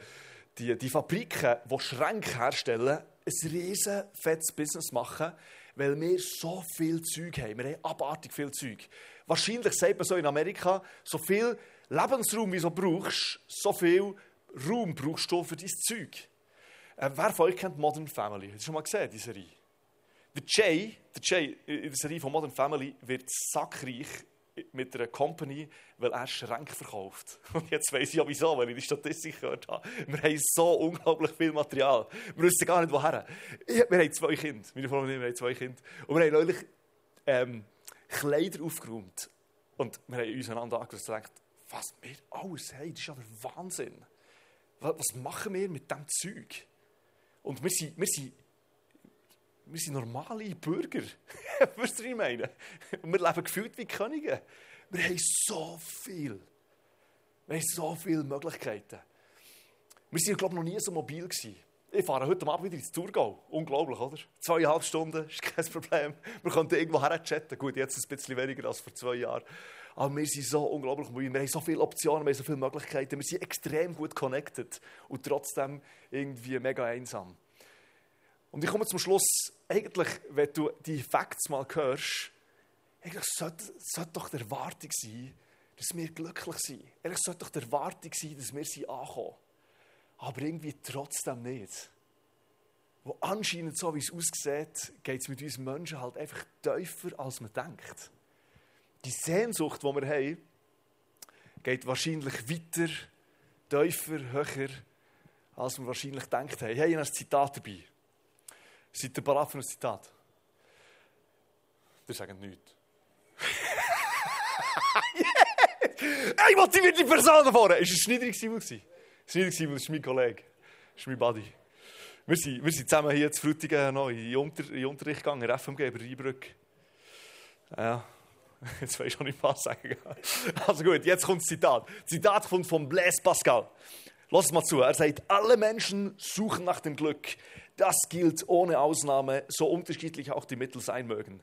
die, 0.59 0.77
die 0.77 0.91
Fabriken, 0.91 1.57
die 1.71 1.81
Schränke 1.81 2.39
herstellen, 2.39 3.01
ein 3.27 3.51
riesen 3.51 4.05
fettes 4.15 4.53
Business 4.55 4.93
machen, 4.93 5.33
weil 5.75 6.01
wir 6.01 6.19
so 6.19 6.63
viel 6.77 7.03
Zeug 7.03 7.39
haben. 7.39 7.59
Wir 7.59 7.65
haben 7.65 7.85
abartig 7.85 8.33
viel 8.33 8.51
Zeug. 8.51 8.89
Wahrscheinlich 9.27 9.75
sagt 9.75 9.99
man 9.99 10.05
so 10.05 10.17
in 10.17 10.27
Amerika, 10.27 10.83
so 11.05 11.19
viel 11.19 11.59
Lebensraum, 11.89 12.53
wie 12.53 12.61
du 12.61 12.71
brauchst, 12.71 13.41
so 13.49 13.73
viel 13.73 14.15
Raum 14.69 14.95
brauchst 14.95 15.31
du 15.31 15.43
für 15.43 15.57
dein 15.57 15.69
Zeug. 15.69 16.29
Äh, 16.97 17.11
wer 17.15 17.33
von 17.33 17.49
euch 17.49 17.57
kennt 17.57 17.77
Modern 17.79 18.09
Family? 18.09 18.51
Hast 18.53 18.63
du 18.63 18.67
schon 18.67 18.75
mal 18.75 18.83
gesehen, 18.83 19.11
die 19.11 19.19
Serie? 19.19 19.51
Der 20.35 20.43
Jay, 20.47 20.97
der 21.15 21.23
Jay 21.23 21.57
in 21.67 21.83
der 21.83 21.95
Serie 21.95 22.21
von 22.21 22.33
Modern 22.33 22.53
Family 22.53 22.95
wird 23.03 23.29
sackreich 23.29 24.07
mit 24.73 24.95
einer 24.95 25.07
Company, 25.07 25.69
weil 25.99 26.13
er 26.13 26.27
Schränke 26.27 26.75
verkauft. 26.75 27.39
Und 27.53 27.71
jetzt 27.71 27.93
weiss 27.93 28.11
ich 28.11 28.15
ja 28.15 28.27
wieso, 28.27 28.57
weil 28.57 28.69
ich 28.71 28.77
die 28.77 28.83
Statistik 28.83 29.41
gehört 29.41 29.69
habe. 29.69 29.89
Wir 30.07 30.23
haben 30.23 30.41
so 30.41 30.73
unglaublich 30.75 31.33
viel 31.33 31.53
Material. 31.53 32.07
Wir 32.35 32.45
wissen 32.45 32.67
gar 32.67 32.81
nicht, 32.81 32.93
woher. 32.93 33.27
Wir 33.67 33.99
haben 33.99 34.13
zwei 34.13 34.35
Kinder. 34.37 34.69
Meine 34.75 34.89
Frau 34.89 35.01
und 35.01 35.11
ich, 35.11 35.19
wir 35.19 35.27
haben 35.27 35.37
zwei 35.37 35.55
Kinder. 35.55 35.83
Und 36.07 36.17
wir 36.17 36.25
haben 36.25 36.33
neulich 36.33 36.57
ähm, 37.27 37.65
Kleider 38.09 38.65
aufgeräumt. 38.65 39.31
Und 39.77 40.01
wir 40.09 40.19
haben 40.19 40.35
uns 40.35 40.51
einander 40.51 40.81
angeschaut 40.81 41.09
und 41.09 41.15
gedacht, 41.15 41.33
was 41.69 41.95
wir 42.01 42.17
alles 42.31 42.73
haben, 42.75 42.91
das 42.91 43.01
ist 43.01 43.07
ja 43.07 43.15
der 43.15 43.55
Wahnsinn 43.57 44.07
was 44.81 45.15
machen 45.15 45.55
wir 45.55 45.69
mit 45.69 45.91
diesem 45.91 46.07
Zeug? 46.09 46.67
Und 47.43 47.63
wir 47.63 47.71
sind, 47.71 47.97
wir 47.97 48.07
sind, 48.07 48.33
wir 49.67 49.81
sind 49.81 49.95
normale 49.95 50.55
Bürger. 50.55 51.03
Wisst 51.77 51.77
ihr, 51.77 51.77
was 51.77 52.01
ich 52.01 52.15
meine? 52.15 52.51
Und 53.03 53.13
wir 53.13 53.21
leben 53.21 53.45
gefühlt 53.45 53.77
wie 53.77 53.85
Könige. 53.85 54.43
Wir 54.91 55.05
haben 55.05 55.19
so 55.19 55.79
viel. 55.81 56.41
Wir 57.47 57.57
haben 57.57 57.65
so 57.67 57.95
viele 57.97 58.23
Möglichkeiten. 58.23 59.01
Wir 60.11 60.21
waren, 60.21 60.37
glaube 60.37 60.55
ich, 60.55 60.57
noch 60.57 60.65
nie 60.65 60.81
so 60.81 60.93
mobil. 60.93 61.25
Gewesen. 61.25 61.57
ich 61.91 62.05
fahre 62.05 62.27
heute 62.27 62.47
Abend 62.47 62.67
wieder 62.67 62.77
ins 62.77 62.93
Thurgau. 62.93 63.45
Unglaublich, 63.49 63.99
oder? 63.99 64.17
Zweieinhalb 64.39 64.85
Stunden, 64.85 65.29
ist 65.29 65.43
kein 65.43 65.65
Problem. 65.67 66.15
Wir 66.43 66.53
können 66.53 66.71
irgendwo 66.71 67.03
her 67.03 67.23
chatten. 67.23 67.59
Gut, 67.59 67.77
jetzt 67.77 67.99
ein 67.99 68.09
bisschen 68.09 68.37
weniger 68.37 68.69
als 68.69 68.81
vor 68.81 68.95
zwei 68.95 69.17
Jahren. 69.17 69.43
Aber 69.97 70.15
wir 70.15 70.27
sind 70.27 70.47
so 70.47 70.65
unglaublich 70.65 71.11
müde. 71.11 71.33
Wir 71.33 71.41
haben 71.41 71.49
so 71.49 71.61
viele 71.61 71.81
Optionen, 71.81 72.25
wir 72.25 72.33
haben 72.33 72.39
so 72.39 72.45
viele 72.45 72.59
Möglichkeiten. 72.59 73.17
Wir 73.17 73.25
sind 73.25 73.43
extrem 73.43 73.97
gut 73.97 74.15
connected 74.15 74.81
und 75.09 75.25
trotzdem 75.25 75.83
irgendwie 76.11 76.61
mega 76.61 76.85
einsam. 76.85 77.37
Und 78.51 78.65
ich 78.65 78.71
komme 78.71 78.87
zum 78.87 78.99
Schluss, 78.99 79.27
eigentlich, 79.69 80.09
wenn 80.31 80.53
du 80.53 80.71
die 80.85 81.03
Facts 81.03 81.49
mal 81.49 81.67
hörst, 81.73 82.31
eigentlich 83.03 83.25
sollte, 83.25 83.65
sollte 83.79 84.13
doch 84.13 84.29
die 84.29 84.39
Erwartung 84.39 84.91
sein, 84.93 85.35
dass 85.77 85.89
wir 85.95 86.09
glücklich 86.09 86.57
sind. 86.59 86.85
Eigentlich 87.03 87.23
sollte 87.23 87.41
doch 87.41 87.51
die 87.51 87.61
Erwartung 87.61 88.11
sein, 88.15 88.37
dass 88.37 88.55
wir 88.55 88.65
sie 88.65 88.89
ankommen. 88.89 89.35
Aber 90.19 90.41
irgendwie 90.41 90.75
trotzdem 90.83 91.43
nicht. 91.43 91.91
Wo 93.05 93.17
anscheinend, 93.21 93.79
so 93.79 93.95
wie 93.95 94.01
es 94.01 94.13
aussieht, 94.13 94.93
geht 95.03 95.21
es 95.21 95.29
mit 95.29 95.41
uns 95.43 95.59
Menschen 95.59 96.01
halt 96.01 96.17
einfach 96.17 96.45
tiefer, 96.63 97.21
als 97.21 97.41
man 97.41 97.53
denkt. 97.53 98.11
Die 99.05 99.11
Sehnsucht, 99.11 99.83
die 99.83 99.87
wir 99.87 100.09
haben, 100.09 100.39
geht 101.63 101.87
wahrscheinlich 101.87 102.51
weiter, 102.51 102.93
tiefer, 103.69 104.33
höher, 104.33 104.71
als 105.55 105.79
wir 105.79 105.87
wahrscheinlich 105.87 106.25
gedacht 106.25 106.63
haben. 106.63 106.71
Ich 106.71 106.81
habe 106.81 106.99
ein 106.99 107.05
Zitat 107.05 107.57
dabei. 107.57 107.85
Seid 108.99 109.19
ihr 109.19 109.23
bereit 109.23 109.51
für 109.51 109.59
ein 109.59 109.63
Zitat? 109.63 110.11
Ihr 112.09 112.15
sagt 112.15 112.41
nichts. 112.41 112.75
Ich 116.49 116.57
motiviert 116.57 116.99
die 116.99 117.05
Person 117.05 117.45
da 117.45 117.51
vorne. 117.51 117.79
Es 117.79 117.89
Schneider 117.89 118.33
Simon? 118.33 118.61
Schneider 118.61 119.51
Simon, 119.51 119.75
das 119.75 119.83
ist 119.83 119.89
mein 119.89 120.03
Kollege. 120.03 120.43
Das 120.93 121.01
ist 121.03 121.07
mein 121.07 121.19
Buddy. 121.19 121.45
Wir 122.27 122.37
sind, 122.37 122.65
wir 122.65 122.73
sind 122.73 122.89
zusammen 122.89 123.17
hier 123.17 123.31
zu 123.33 123.41
Frutigen 123.41 123.97
in 123.97 124.37
Unter, 124.37 124.65
Unterricht 124.89 125.23
gegangen, 125.23 125.43
in 125.43 125.59
FMG, 125.59 125.89
über 125.89 126.01
Rheinbrück. 126.01 126.47
Ja, 127.77 128.05
jetzt 128.81 129.01
weiß 129.01 129.07
ich 129.07 129.21
auch 129.21 129.25
nicht, 129.25 129.43
was 129.43 129.63
sagen. 129.63 129.97
Also 130.67 130.85
gut, 130.85 131.05
jetzt 131.05 131.25
kommt 131.25 131.41
das 131.41 131.49
Zitat. 131.49 131.89
Das 131.89 132.07
Zitat 132.07 132.49
kommt 132.49 132.67
von 132.67 132.89
Blaise 132.89 133.23
Pascal. 133.23 133.69
Lass 134.31 134.53
mal 134.53 134.63
zu. 134.63 134.81
Er 134.81 134.95
sagt, 134.95 135.23
alle 135.29 135.57
Menschen 135.57 136.15
suchen 136.19 136.65
nach 136.65 136.81
dem 136.81 136.97
Glück. 136.97 137.37
Das 137.77 137.97
gilt 138.09 138.49
ohne 138.49 138.79
Ausnahme, 138.79 139.45
so 139.49 139.67
unterschiedlich 139.67 140.33
auch 140.33 140.47
die 140.47 140.57
Mittel 140.57 140.81
sein 140.81 141.07
mögen, 141.07 141.41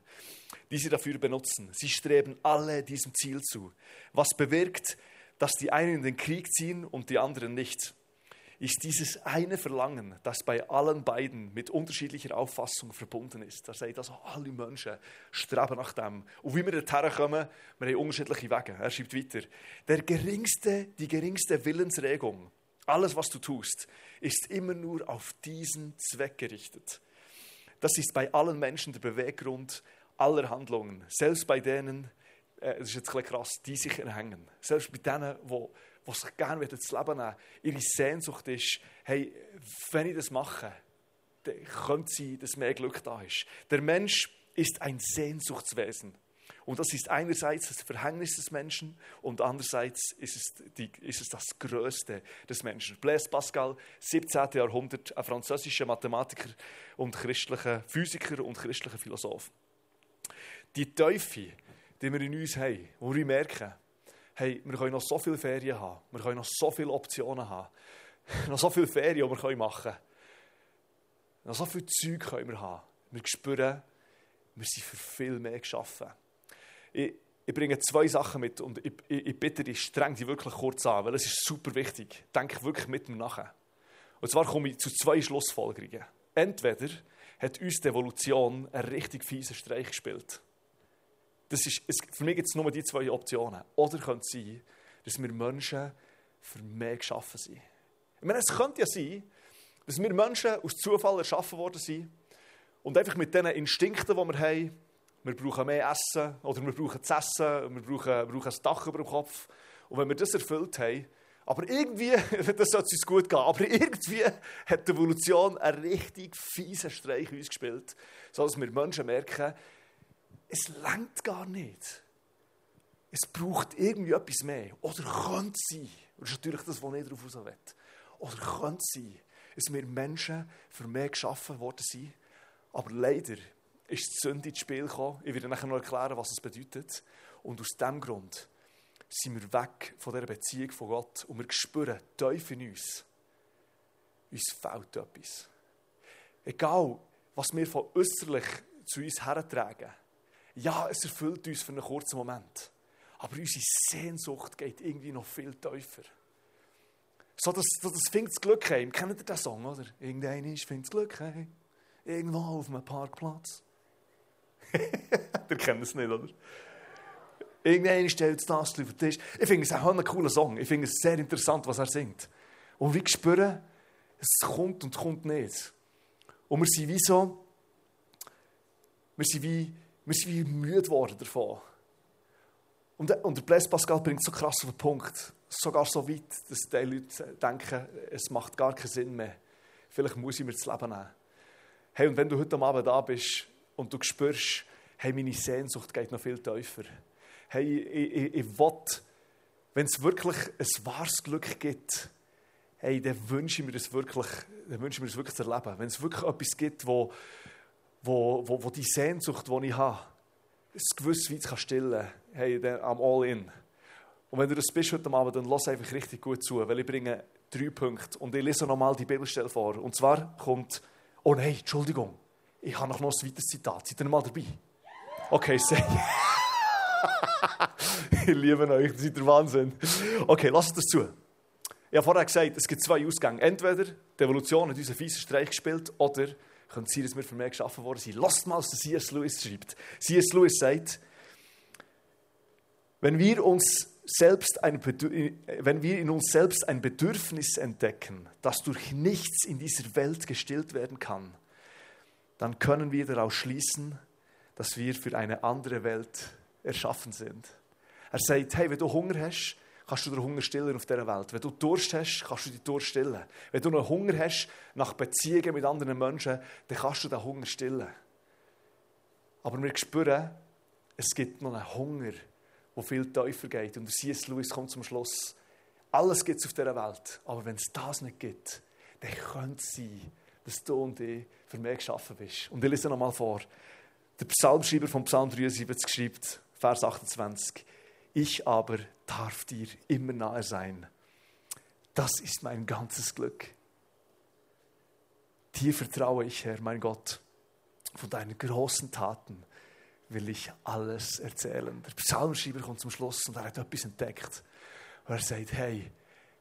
die 0.72 0.78
sie 0.78 0.90
dafür 0.90 1.18
benutzen. 1.20 1.70
Sie 1.74 1.90
streben 1.90 2.38
alle 2.42 2.84
diesem 2.84 3.14
Ziel 3.14 3.42
zu. 3.42 3.72
Was 4.14 4.30
bewirkt, 4.36 4.98
dass 5.38 5.52
die 5.54 5.72
einen 5.72 5.96
in 5.96 6.02
den 6.02 6.18
Krieg 6.18 6.52
ziehen 6.52 6.86
und 6.86 7.10
die 7.10 7.20
anderen 7.20 7.54
nicht, 7.54 7.94
ist 8.60 8.84
dieses 8.84 9.22
eine 9.26 9.58
Verlangen, 9.58 10.16
das 10.24 10.44
bei 10.44 10.68
allen 10.70 11.04
beiden 11.04 11.54
mit 11.54 11.70
unterschiedlicher 11.70 12.38
Auffassung 12.38 12.94
verbunden 12.94 13.42
ist. 13.42 13.68
Er 13.68 13.74
sagt 13.74 13.98
also, 13.98 14.14
alle 14.24 14.52
Menschen 14.54 14.98
streben 15.32 15.76
nach 15.76 15.92
dem. 15.92 16.24
Und 16.42 16.56
wie 16.56 16.66
wir 16.66 16.82
dorthin 16.82 17.12
kommen, 17.12 17.48
wir 17.80 17.88
haben 17.88 17.96
unterschiedliche 17.98 18.50
Wege. 18.50 18.78
Er 18.80 18.90
schreibt 18.90 19.14
weiter, 19.14 19.46
der 19.88 20.02
geringste, 20.04 20.86
die 20.98 21.10
geringste 21.10 21.66
Willensregung, 21.66 22.52
alles, 22.86 23.16
was 23.16 23.30
du 23.30 23.40
tust, 23.40 23.88
ist 24.20 24.50
immer 24.50 24.74
nur 24.74 25.08
auf 25.10 25.34
diesen 25.46 25.98
Zweck 25.98 26.38
gerichtet. 26.38 27.02
Das 27.80 27.98
ist 27.98 28.14
bei 28.14 28.32
allen 28.34 28.60
Menschen 28.60 28.94
der 28.94 29.00
Beweggrund 29.00 29.84
aller 30.18 30.50
Handlungen, 30.50 31.04
selbst 31.10 31.46
bei 31.48 31.60
denen, 31.60 32.10
äh, 32.62 32.80
das 32.80 32.90
ist 32.90 32.96
jetzt 32.96 33.16
ein 33.16 33.24
krass, 33.24 33.62
die 33.66 33.76
sich 33.76 34.00
erhängen. 34.00 34.48
Selbst 34.62 34.92
bei 34.92 35.00
denen, 35.00 35.38
die, 35.44 35.68
die 36.06 36.14
sich 36.14 36.38
gerne 36.38 36.68
das 36.68 36.92
Leben 36.92 37.18
nehmen 37.18 37.36
ihre 37.62 37.82
Sehnsucht 37.82 38.48
ist, 38.48 38.80
hey, 39.04 39.34
wenn 39.92 40.08
ich 40.08 40.16
das 40.16 40.32
mache, 40.32 40.72
dann 41.44 41.64
könnte 41.64 42.12
sein, 42.14 42.40
dass 42.40 42.56
mehr 42.56 42.74
Glück 42.74 43.04
da 43.04 43.22
ist. 43.22 43.46
Der 43.70 43.82
Mensch 43.82 44.30
ist 44.56 44.82
ein 44.82 45.00
Sehnsuchtswesen. 45.00 46.16
Und 46.66 46.80
das 46.80 46.94
ist 46.94 47.10
einerseits 47.10 47.68
das 47.68 47.82
Verhängnis 47.82 48.36
des 48.36 48.52
Menschen 48.52 48.98
und 49.22 49.42
andererseits 49.42 50.14
ist 50.14 50.36
es, 50.36 50.74
die, 50.78 50.90
ist 51.02 51.22
es 51.22 51.28
das 51.28 51.60
Größte 51.60 52.22
des 52.48 52.64
Menschen. 52.64 52.98
Blaise 52.98 53.30
Pascal, 53.30 53.76
17. 54.00 54.50
Jahrhundert, 54.54 55.16
ein 55.18 55.24
französischer 55.24 55.86
Mathematiker 55.86 56.50
und 56.98 57.16
christlicher 57.16 57.84
Physiker 57.88 58.44
und 58.44 58.58
christlicher 58.58 58.98
Philosoph. 58.98 59.52
Die 60.76 60.94
Teufel, 60.94 61.54
die 62.02 62.12
wir 62.12 62.22
in 62.22 62.40
uns 62.40 62.58
haben, 62.58 62.88
wo 63.00 63.14
wir 63.14 63.26
merken, 63.26 63.74
hey, 64.36 64.62
wir 64.64 64.78
können 64.78 64.92
noch 64.92 65.02
so 65.02 65.20
viele 65.20 65.38
Ferien 65.38 65.80
haben, 65.80 66.02
wir 66.12 66.22
können 66.22 66.38
noch 66.38 66.48
so 66.48 66.72
viele 66.72 66.92
Optionen 66.92 67.48
haben, 67.48 67.70
noch 68.48 68.58
so 68.58 68.70
viele 68.70 68.88
Ferien, 68.88 69.30
die 69.30 69.44
wir 69.44 69.58
machen 69.58 69.92
können, 69.92 69.98
noch 71.44 71.56
so 71.56 71.66
viel 71.66 71.86
Zeug 71.86 72.22
können 72.22 72.50
wir 72.50 72.60
haben. 72.60 72.82
Wir 73.12 73.22
spüren, 73.26 73.82
wir 74.56 74.66
sind 74.66 74.84
für 74.84 74.98
viel 74.98 75.40
mehr 75.40 75.60
geschaffen. 75.60 76.08
Ich, 76.94 77.14
ich 77.46 77.54
bringe 77.54 77.78
zwei 77.80 78.08
Sachen 78.08 78.42
mit 78.42 78.62
und 78.62 78.84
ich, 78.86 78.94
ich, 79.10 79.28
ich 79.28 79.40
bitte 79.40 79.64
dich, 79.64 79.82
streng 79.82 80.16
die 80.16 80.28
wirklich 80.28 80.54
kurz 80.54 80.86
an, 80.86 81.06
weil 81.06 81.16
es 81.16 81.26
ist 81.26 81.44
super 81.46 81.76
wichtig. 81.76 82.24
Denk 82.34 82.64
wirklich 82.64 82.88
mit 82.88 83.10
mir 83.10 83.18
nachher. 83.18 83.54
Und 84.22 84.30
zwar 84.30 84.46
komme 84.46 84.70
ich 84.70 84.78
zu 84.78 84.90
zwei 84.90 85.22
Schlussfolgerungen. 85.22 86.06
Entweder 86.34 86.90
hat 87.40 87.60
uns 87.60 87.80
die 87.82 87.90
Evolution 87.90 88.70
einen 88.72 88.88
richtig 88.88 89.26
fiesen 89.26 89.56
Streich 89.56 89.88
gespielt. 89.88 90.42
Das 91.50 91.66
ist, 91.66 91.82
es, 91.88 91.98
für 92.12 92.24
mich 92.24 92.38
gibt 92.38 92.48
es 92.48 92.56
nur 92.56 92.72
die 92.72 92.84
zwei 92.84 93.12
Optionen. 93.12 93.62
Oder 93.76 94.00
könnte 94.00 94.22
es 94.22 94.32
sein, 94.32 94.62
dass 95.04 95.22
wir 95.22 95.32
Menschen 95.32 95.92
für 96.42 96.62
mehr 96.62 96.98
geschaffen 96.98 97.38
sind. 97.38 97.62
Ich 98.20 98.28
meine, 98.28 98.40
es 98.40 98.56
könnte 98.56 98.82
ja 98.82 98.88
sein, 98.88 99.24
dass 99.86 99.98
wir 99.98 100.14
Menschen 100.14 100.56
aus 100.64 100.76
Zufall 100.76 101.18
erschaffen 101.18 101.58
worden 101.58 101.80
sind 101.80 102.10
und 102.84 102.98
einfach 102.98 103.16
mit 103.16 103.34
den 103.34 103.46
Instinkten, 103.48 104.16
die 104.16 104.24
wir 104.24 104.40
haben, 104.40 104.72
wir 105.24 105.36
brauchen 105.36 105.66
mehr 105.66 105.90
Essen 105.90 106.36
oder 106.44 106.66
wir 106.66 106.74
brauchen 106.74 107.02
zu 107.02 107.14
essen, 107.14 107.76
wir 107.76 107.82
brauchen, 107.82 108.06
wir 108.08 108.26
brauchen 108.26 108.52
ein 108.52 108.62
Dach 108.62 108.88
über 108.88 108.98
dem 109.00 109.08
Kopf. 109.08 109.48
Und 109.90 109.98
wenn 109.98 110.10
wir 110.10 110.16
das 110.16 110.34
erfüllt 110.34 110.78
haben, 110.80 111.06
aber 111.46 111.68
irgendwie, 111.70 112.12
das 112.58 112.70
sollte 112.70 112.90
uns 112.92 113.06
gut 113.06 113.30
gehen, 113.30 113.40
aber 113.40 113.62
irgendwie 113.62 114.24
hat 114.66 114.88
die 114.88 114.92
Evolution 114.92 115.58
einen 115.58 115.82
richtig 115.82 116.36
fiesen 116.36 116.90
Streich 116.90 117.32
uns 117.32 117.48
gespielt, 117.48 117.96
sodass 118.32 118.58
wir 118.58 118.72
Menschen 118.72 119.06
merken, 119.06 119.54
es 120.50 120.70
langt 120.82 121.24
gar 121.24 121.46
nicht. 121.46 122.04
Es 123.12 123.28
braucht 123.28 123.78
irgendwie 123.78 124.14
etwas 124.14 124.44
mehr. 124.44 124.72
Oder 124.82 125.04
könnte 125.04 125.54
es 125.56 125.68
sein, 125.70 125.90
das 126.18 126.30
ist 126.30 126.38
natürlich 126.38 126.62
das, 126.62 126.82
was 126.82 126.94
ich 126.94 127.04
darauf 127.04 127.24
raus 127.24 127.36
will, 127.46 127.54
oder 128.20 128.36
könnte 128.36 128.84
sein, 128.94 129.20
dass 129.56 129.72
wir 129.72 129.86
Menschen 129.86 130.50
für 130.70 130.88
mehr 130.88 131.10
geschaffen 131.10 131.60
worden 131.60 131.82
sind, 131.82 132.14
aber 132.72 132.92
leider 132.92 133.36
ist 133.88 134.10
die 134.12 134.28
Sünde 134.28 134.50
ins 134.50 134.60
Spiel 134.60 134.88
gekommen. 134.88 135.22
Ich 135.24 135.34
werde 135.34 135.48
nachher 135.48 135.68
noch 135.68 135.78
erklären, 135.78 136.18
was 136.18 136.32
es 136.32 136.42
bedeutet. 136.42 137.04
Und 137.44 137.60
aus 137.60 137.70
diesem 137.70 138.00
Grund 138.02 138.48
sind 139.10 139.36
wir 139.36 139.54
weg 139.54 139.96
von 139.98 140.14
dieser 140.14 140.26
Beziehung 140.26 140.72
von 140.72 140.88
Gott 140.88 141.26
und 141.26 141.38
wir 141.38 141.46
spüren 141.50 142.00
tief 142.18 142.52
in 142.52 142.70
uns, 142.70 143.06
uns 144.32 144.44
fehlt 144.60 144.96
etwas. 144.96 145.50
Egal, 146.46 147.00
was 147.36 147.54
wir 147.54 147.68
von 147.68 147.90
äußerlich 147.94 148.46
zu 148.86 149.02
uns 149.02 149.24
hertragen, 149.24 149.92
ja, 150.56 150.88
es 150.90 151.04
erfüllt 151.04 151.48
uns 151.48 151.62
für 151.62 151.72
einen 151.72 151.82
kurzen 151.82 152.18
Moment. 152.18 152.72
Aber 153.20 153.38
unsere 153.38 153.64
Sehnsucht 153.90 154.58
geht 154.58 154.82
irgendwie 154.82 155.12
noch 155.12 155.26
viel 155.26 155.54
tiefer. 155.56 156.04
So, 157.38 157.52
das, 157.52 157.66
das 157.82 158.10
fängt 158.12 158.30
das 158.30 158.42
Glück 158.42 158.70
heim. 158.70 158.92
Kennt 158.92 159.20
ihr 159.20 159.24
den 159.24 159.38
Song, 159.38 159.66
oder? 159.66 159.86
Irgendein 160.00 160.46
ist, 160.46 160.68
fängt 160.68 160.86
das 160.86 160.92
Glück 160.92 161.20
heim. 161.20 161.52
Irgendwo 162.06 162.40
auf 162.40 162.70
einem 162.70 162.84
Parkplatz. 162.84 163.64
Ihr 165.50 165.58
kennt 165.58 165.84
es 165.84 165.96
nicht, 165.96 166.10
oder? 166.10 166.28
Irgendwann 167.64 168.10
stellt 168.10 168.42
das 168.42 168.50
auf 168.50 168.74
den 168.74 168.98
Tisch. 168.98 169.18
Ich 169.40 169.48
finde 169.48 169.64
es 169.64 169.72
auch 169.72 169.88
einen 169.88 170.04
coolen 170.04 170.30
Song. 170.30 170.58
Ich 170.58 170.68
finde 170.68 170.88
es 170.88 170.96
sehr 171.02 171.18
interessant, 171.18 171.66
was 171.66 171.80
er 171.80 171.86
singt. 171.86 172.30
Und 172.78 172.94
wir 172.94 173.04
spüren, 173.08 173.62
es 174.20 174.40
kommt 174.42 174.84
und 174.84 174.96
kommt 174.96 175.26
nicht. 175.26 175.74
Und 176.50 176.60
wir 176.60 176.68
sind 176.68 176.90
wie 176.90 177.00
so, 177.00 177.46
wir 179.16 179.26
sind 179.26 179.44
wie, 179.44 179.74
wir 180.06 180.14
sind 180.14 180.34
wie 180.34 180.44
müde 180.44 180.82
geworden 180.82 181.16
davon. 181.18 181.62
Und, 182.98 183.12
und 183.24 183.38
der 183.38 183.42
Blaise 183.44 183.70
Pascal 183.70 184.02
bringt 184.02 184.24
so 184.24 184.32
krass 184.32 184.58
auf 184.64 184.72
den 184.72 184.78
Punkt, 184.78 185.34
sogar 185.50 185.86
so 185.86 186.08
weit, 186.08 186.24
dass 186.50 186.60
die 186.70 186.78
Leute 186.78 187.36
denken, 187.42 187.88
es 188.12 188.30
macht 188.30 188.58
gar 188.58 188.74
keinen 188.74 188.88
Sinn 188.88 189.16
mehr. 189.16 189.36
Vielleicht 189.90 190.18
muss 190.18 190.40
ich 190.40 190.46
mir 190.46 190.52
das 190.52 190.66
Leben 190.66 190.90
nehmen. 190.90 191.10
Hey, 191.94 192.08
und 192.08 192.18
wenn 192.18 192.28
du 192.28 192.38
heute 192.38 192.58
Abend 192.60 192.88
da 192.88 193.02
bist 193.02 193.48
und 193.76 193.94
du 193.94 193.98
spürst, 194.02 194.66
hey, 194.98 195.14
meine 195.14 195.34
Sehnsucht 195.34 195.94
geht 195.94 196.12
noch 196.12 196.22
viel 196.22 196.40
tiefer. 196.40 196.84
Hey, 197.50 197.80
ich, 197.80 198.16
ich, 198.16 198.34
ich 198.36 198.60
will, 198.60 198.82
wenn 199.74 199.86
es 199.86 200.02
wirklich 200.02 200.38
ein 200.60 200.86
wahres 200.86 201.24
Glück 201.24 201.60
gibt, 201.60 202.10
hey, 202.78 203.02
dann 203.02 203.18
wünsche 203.30 203.62
ich 203.62 203.66
mir 203.66 203.72
das 203.72 203.92
wirklich, 203.94 204.28
dann 204.70 204.82
wünsche 204.82 204.98
ich 204.98 205.02
mir 205.02 205.08
das 205.08 205.16
wirklich 205.16 205.36
zu 205.36 205.44
erleben. 205.44 205.78
Wenn 205.78 205.88
es 205.88 206.02
wirklich 206.02 206.24
etwas 206.24 206.58
gibt, 206.58 206.86
wo, 206.86 207.12
wo, 208.02 208.48
wo, 208.48 208.64
wo 208.64 208.70
die 208.70 208.84
Sehnsucht, 208.84 209.48
die 209.48 209.68
ich 209.68 209.78
habe, 209.78 210.00
es 210.74 210.96
gewiss 210.96 211.32
weit 211.32 211.44
kann 211.44 211.58
stillen, 211.58 212.08
hey, 212.34 212.60
dann 212.60 212.82
am 212.82 213.02
all 213.02 213.26
in. 213.26 213.52
Und 214.32 214.40
wenn 214.40 214.50
du 214.50 214.56
das 214.56 214.66
bist 214.74 214.92
heute 214.92 215.14
Abend, 215.14 215.36
dann 215.36 215.46
lass 215.46 215.68
einfach 215.68 215.92
richtig 215.92 216.22
gut 216.22 216.44
zu, 216.44 216.68
weil 216.68 216.80
ich 216.80 216.86
bringe 216.86 217.24
drei 217.52 217.70
Punkte. 217.70 218.18
Und 218.18 218.34
ich 218.34 218.44
lese 218.44 218.66
nochmal 218.66 218.96
die 218.96 219.06
Bibelstelle 219.06 219.50
vor. 219.50 219.78
Und 219.78 219.96
zwar 219.96 220.36
kommt, 220.38 220.82
oh 221.24 221.36
nein, 221.36 221.56
Entschuldigung, 221.60 222.18
ich 222.64 222.80
habe 222.80 222.90
noch 222.90 223.02
ein 223.02 223.06
weiteres 223.06 223.46
Zitat. 223.46 223.88
Seid 223.88 224.00
ihr 224.00 224.10
mal 224.10 224.22
dabei? 224.22 224.46
Okay, 225.30 225.58
sehr. 225.58 225.86
ich 228.12 228.36
liebe 228.36 228.68
euch, 228.70 228.94
das 228.94 229.02
ist 229.02 229.18
der 229.18 229.26
Wahnsinn. 229.26 229.74
Okay, 230.28 230.48
lasst 230.48 230.78
das 230.78 230.86
zu. 230.86 231.10
Ich 231.92 231.98
habe 231.98 232.04
vorher 232.04 232.26
gesagt, 232.26 232.56
es 232.56 232.68
gibt 232.68 232.82
zwei 232.82 233.06
Ausgänge. 233.06 233.42
Entweder 233.42 233.84
die 233.84 234.24
Evolution 234.24 234.70
hat 234.70 234.78
uns 234.78 234.88
einen 234.88 234.98
fiesen 234.98 235.20
Streich 235.20 235.50
gespielt, 235.50 235.92
oder 235.98 236.28
könnte 236.70 236.88
es 236.88 236.96
sein, 236.96 237.04
dass 237.04 237.16
wir 237.16 237.24
für 237.24 237.36
mehr 237.36 237.50
geschaffen 237.50 237.84
worden 237.84 238.00
sind. 238.00 238.16
Lasst 238.16 238.48
mal, 238.48 238.58
was 238.58 238.70
C.S. 238.70 239.12
Lewis 239.12 239.42
schreibt. 239.42 239.76
C.S. 240.00 240.32
Lewis 240.34 240.58
sagt, 240.58 241.00
wenn 243.02 243.20
wir, 243.20 243.46
uns 243.46 243.90
selbst 244.06 244.64
ein 244.64 244.82
wenn 244.84 245.82
wir 245.82 246.00
in 246.00 246.10
uns 246.10 246.32
selbst 246.32 246.68
ein 246.68 246.82
Bedürfnis 246.82 247.58
entdecken, 247.58 248.28
das 248.42 248.62
durch 248.64 248.94
nichts 248.94 249.46
in 249.46 249.60
dieser 249.60 249.96
Welt 249.96 250.26
gestillt 250.28 250.74
werden 250.74 251.00
kann, 251.00 251.34
dann 252.38 252.60
können 252.60 252.92
wir 252.92 253.06
daraus 253.06 253.34
schließen, 253.34 253.98
dass 254.56 254.78
wir 254.78 254.94
für 254.94 255.18
eine 255.18 255.44
andere 255.44 255.84
Welt 255.84 256.30
erschaffen 256.64 257.12
sind. 257.12 257.48
Er 258.12 258.20
sagt, 258.20 258.56
hey, 258.56 258.70
wenn 258.70 258.78
du 258.78 258.92
Hunger 258.92 259.20
hast, 259.20 259.58
kannst 259.88 260.06
du 260.06 260.12
den 260.12 260.22
Hunger 260.22 260.42
stillen 260.42 260.76
auf 260.76 260.86
dieser 260.86 261.08
Welt. 261.08 261.34
Wenn 261.34 261.42
du 261.42 261.52
Durst 261.52 261.94
hast, 261.94 262.24
kannst 262.26 262.46
du 262.46 262.50
die 262.52 262.64
Durst 262.64 262.88
stillen. 262.88 263.24
Wenn 263.52 263.62
du 263.62 263.70
einen 263.70 263.88
Hunger 263.88 264.18
hast 264.18 264.48
nach 264.76 264.94
Beziehungen 264.94 265.54
mit 265.54 265.66
anderen 265.66 265.98
Menschen, 265.98 266.40
dann 266.68 266.78
kannst 266.78 267.04
du 267.04 267.10
den 267.10 267.24
Hunger 267.24 267.46
stillen. 267.46 267.88
Aber 269.44 269.62
wir 269.62 269.76
spüren, 269.76 270.32
es 270.96 271.10
gibt 271.16 271.42
noch 271.42 271.54
einen 271.54 271.74
Hunger, 271.74 272.14
der 272.76 272.84
viel 272.84 273.12
tiefer 273.12 273.48
geht. 273.48 273.78
Und 273.78 273.92
C.S. 273.92 274.28
Lewis 274.28 274.50
kommt 274.50 274.70
zum 274.70 274.84
Schluss, 274.84 275.36
alles 275.92 276.26
gibt 276.26 276.40
es 276.40 276.46
auf 276.46 276.54
dieser 276.54 276.76
Welt, 276.76 277.22
aber 277.26 277.46
wenn 277.46 277.56
es 277.56 277.72
das 277.72 278.02
nicht 278.02 278.20
gibt, 278.20 278.64
dann 279.00 279.12
könnte 279.12 279.58
es 279.60 279.74
sein, 279.74 280.12
dass 280.44 280.64
du 280.64 280.84
und 280.84 281.00
ich 281.00 281.26
für 281.48 281.58
mich 281.58 281.78
geschaffen 281.78 282.16
bist. 282.16 282.52
Und 282.52 282.64
ich 282.64 282.70
lese 282.70 282.90
nochmal 282.90 283.12
vor. 283.12 283.42
Der 284.20 284.26
Psalmschreiber 284.26 284.88
von 284.88 285.06
Psalm 285.06 285.30
73 285.30 285.90
schreibt, 285.90 286.42
Vers 286.54 286.84
28, 286.84 287.66
ich 288.14 288.48
aber 288.48 288.78
darf 289.06 289.46
dir 289.46 289.68
immer 289.88 290.14
nahe 290.14 290.44
sein. 290.44 290.88
Das 291.94 292.20
ist 292.22 292.44
mein 292.44 292.66
ganzes 292.66 293.14
Glück. 293.14 293.54
Dir 295.56 295.74
vertraue 295.74 296.26
ich, 296.26 296.46
Herr, 296.46 296.60
mein 296.62 296.80
Gott. 296.80 297.22
Von 297.96 298.10
deinen 298.10 298.38
großen 298.38 298.92
Taten 298.92 299.44
will 300.10 300.30
ich 300.30 300.52
alles 300.64 301.20
erzählen. 301.20 301.84
Der 301.84 301.94
Psalmschreiber 301.94 302.62
kommt 302.62 302.80
zum 302.80 302.92
Schluss 302.92 303.28
und 303.28 303.36
er 303.36 303.46
hat 303.46 303.58
etwas 303.58 303.86
entdeckt. 303.86 304.44
Und 305.06 305.16
er 305.16 305.22
sagt, 305.22 305.54
hey, 305.54 305.92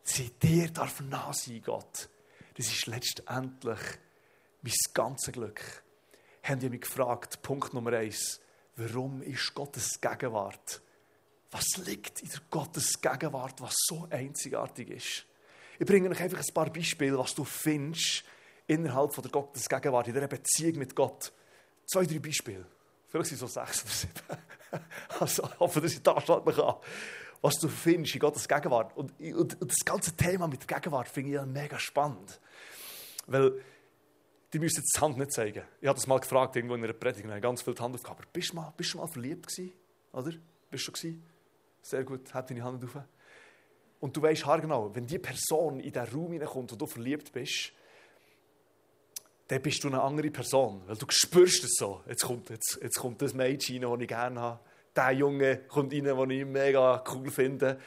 sie 0.02 0.30
dir 0.30 0.70
darf 0.70 1.00
nah 1.00 1.32
sein, 1.32 1.62
Gott. 1.62 2.08
Das 2.54 2.66
ist 2.66 2.86
letztendlich 2.86 3.80
mein 4.62 4.74
ganzes 4.94 5.32
Glück. 5.32 5.82
Haben 6.42 6.60
die 6.60 6.70
mich 6.70 6.82
gefragt, 6.82 7.42
Punkt 7.42 7.72
Nummer 7.72 7.92
eins, 7.92 8.40
warum 8.76 9.22
ist 9.22 9.54
Gottes 9.54 10.00
Gegenwart 10.00 10.82
was 11.52 11.76
liegt 11.84 12.22
in 12.22 12.28
der 12.30 12.40
Gottes 12.50 13.00
Gegenwart, 13.00 13.60
was 13.60 13.74
so 13.76 14.08
einzigartig 14.10 14.90
ist. 14.90 15.26
Ich 15.78 15.86
bringe 15.86 16.08
euch 16.08 16.20
einfach 16.20 16.38
ein 16.38 16.54
paar 16.54 16.70
Beispiele, 16.70 17.18
was 17.18 17.34
du 17.34 17.44
findest 17.44 18.24
innerhalb 18.66 19.14
von 19.14 19.22
der 19.22 19.30
Gottes 19.30 19.68
Gegenwart, 19.68 20.08
in 20.08 20.14
dieser 20.14 20.28
Beziehung 20.28 20.78
mit 20.78 20.96
Gott. 20.96 21.32
Zwei, 21.86 22.06
drei 22.06 22.18
Beispiele. 22.18 22.64
Vielleicht 23.08 23.28
sind 23.28 23.34
es 23.34 23.40
so 23.40 23.46
sechs 23.46 23.82
oder 23.82 23.92
sieben. 23.92 24.12
Also, 25.20 25.42
ich 25.44 25.60
hoffe, 25.60 25.82
dass 25.82 25.92
ich 25.92 26.02
da 26.02 26.18
starten 26.18 26.50
kann. 26.50 26.76
Was 27.42 27.58
du 27.58 27.68
findest 27.68 28.14
in 28.14 28.20
Gottes 28.20 28.48
Gegenwart. 28.48 28.96
Und, 28.96 29.12
und, 29.20 29.60
und 29.60 29.70
das 29.70 29.84
ganze 29.84 30.16
Thema 30.16 30.46
mit 30.46 30.60
der 30.60 30.78
Gegenwart 30.78 31.08
finde 31.08 31.30
ich 31.30 31.34
ja 31.34 31.44
mega 31.44 31.78
spannend. 31.78 32.40
Weil, 33.26 33.60
die 34.52 34.58
müssen 34.58 34.78
jetzt 34.78 34.96
die 34.96 35.00
Hand 35.00 35.18
nicht 35.18 35.32
zeigen. 35.32 35.64
Ich 35.80 35.88
habe 35.88 35.98
das 35.98 36.06
mal 36.06 36.20
gefragt, 36.20 36.56
irgendwo 36.56 36.74
in 36.74 36.84
einer 36.84 36.92
Predigt, 36.92 37.26
ganz 37.42 37.62
viel 37.62 37.74
die 37.74 37.82
Hand 37.82 37.94
aufgehabt. 37.94 38.32
Bist 38.32 38.52
du 38.52 38.56
mal, 38.56 38.72
bist 38.76 38.94
du 38.94 38.98
mal 38.98 39.08
verliebt 39.08 39.46
gewesen? 39.46 39.72
Oder? 40.12 40.32
Bist 40.70 40.88
du 40.88 40.94
schon? 40.94 41.22
Sehr 41.82 42.04
gut, 42.04 42.32
hat 42.32 42.50
deine 42.50 42.62
Hand 42.62 42.84
auf. 42.84 42.96
Und 44.00 44.16
du 44.16 44.22
weißt 44.22 44.44
genau, 44.60 44.94
wenn 44.94 45.06
die 45.06 45.18
Person 45.18 45.80
in 45.80 45.92
diesen 45.92 46.08
Raum 46.08 46.32
hineinkommt, 46.32 46.72
wo 46.72 46.76
du 46.76 46.86
verliebt 46.86 47.32
bist, 47.32 47.72
dann 49.48 49.62
bist 49.62 49.82
du 49.84 49.88
eine 49.88 50.00
andere 50.00 50.30
Person. 50.30 50.82
Weil 50.86 50.96
du 50.96 51.06
spürst 51.08 51.64
es 51.64 51.76
so. 51.78 52.02
Jetzt 52.08 52.24
kommt, 52.24 52.50
jetzt, 52.50 52.78
jetzt 52.82 52.98
kommt 52.98 53.20
das 53.22 53.34
Mädchen 53.34 53.82
rein, 53.84 53.92
das 53.92 54.00
ich 54.00 54.08
gerne 54.08 54.40
habe. 54.40 54.60
Der 54.94 55.12
Junge 55.12 55.58
kommt 55.68 55.92
rein, 55.92 56.04
den 56.04 56.30
ich 56.30 56.44
mega 56.44 57.02
cool 57.12 57.30
finde. 57.30 57.78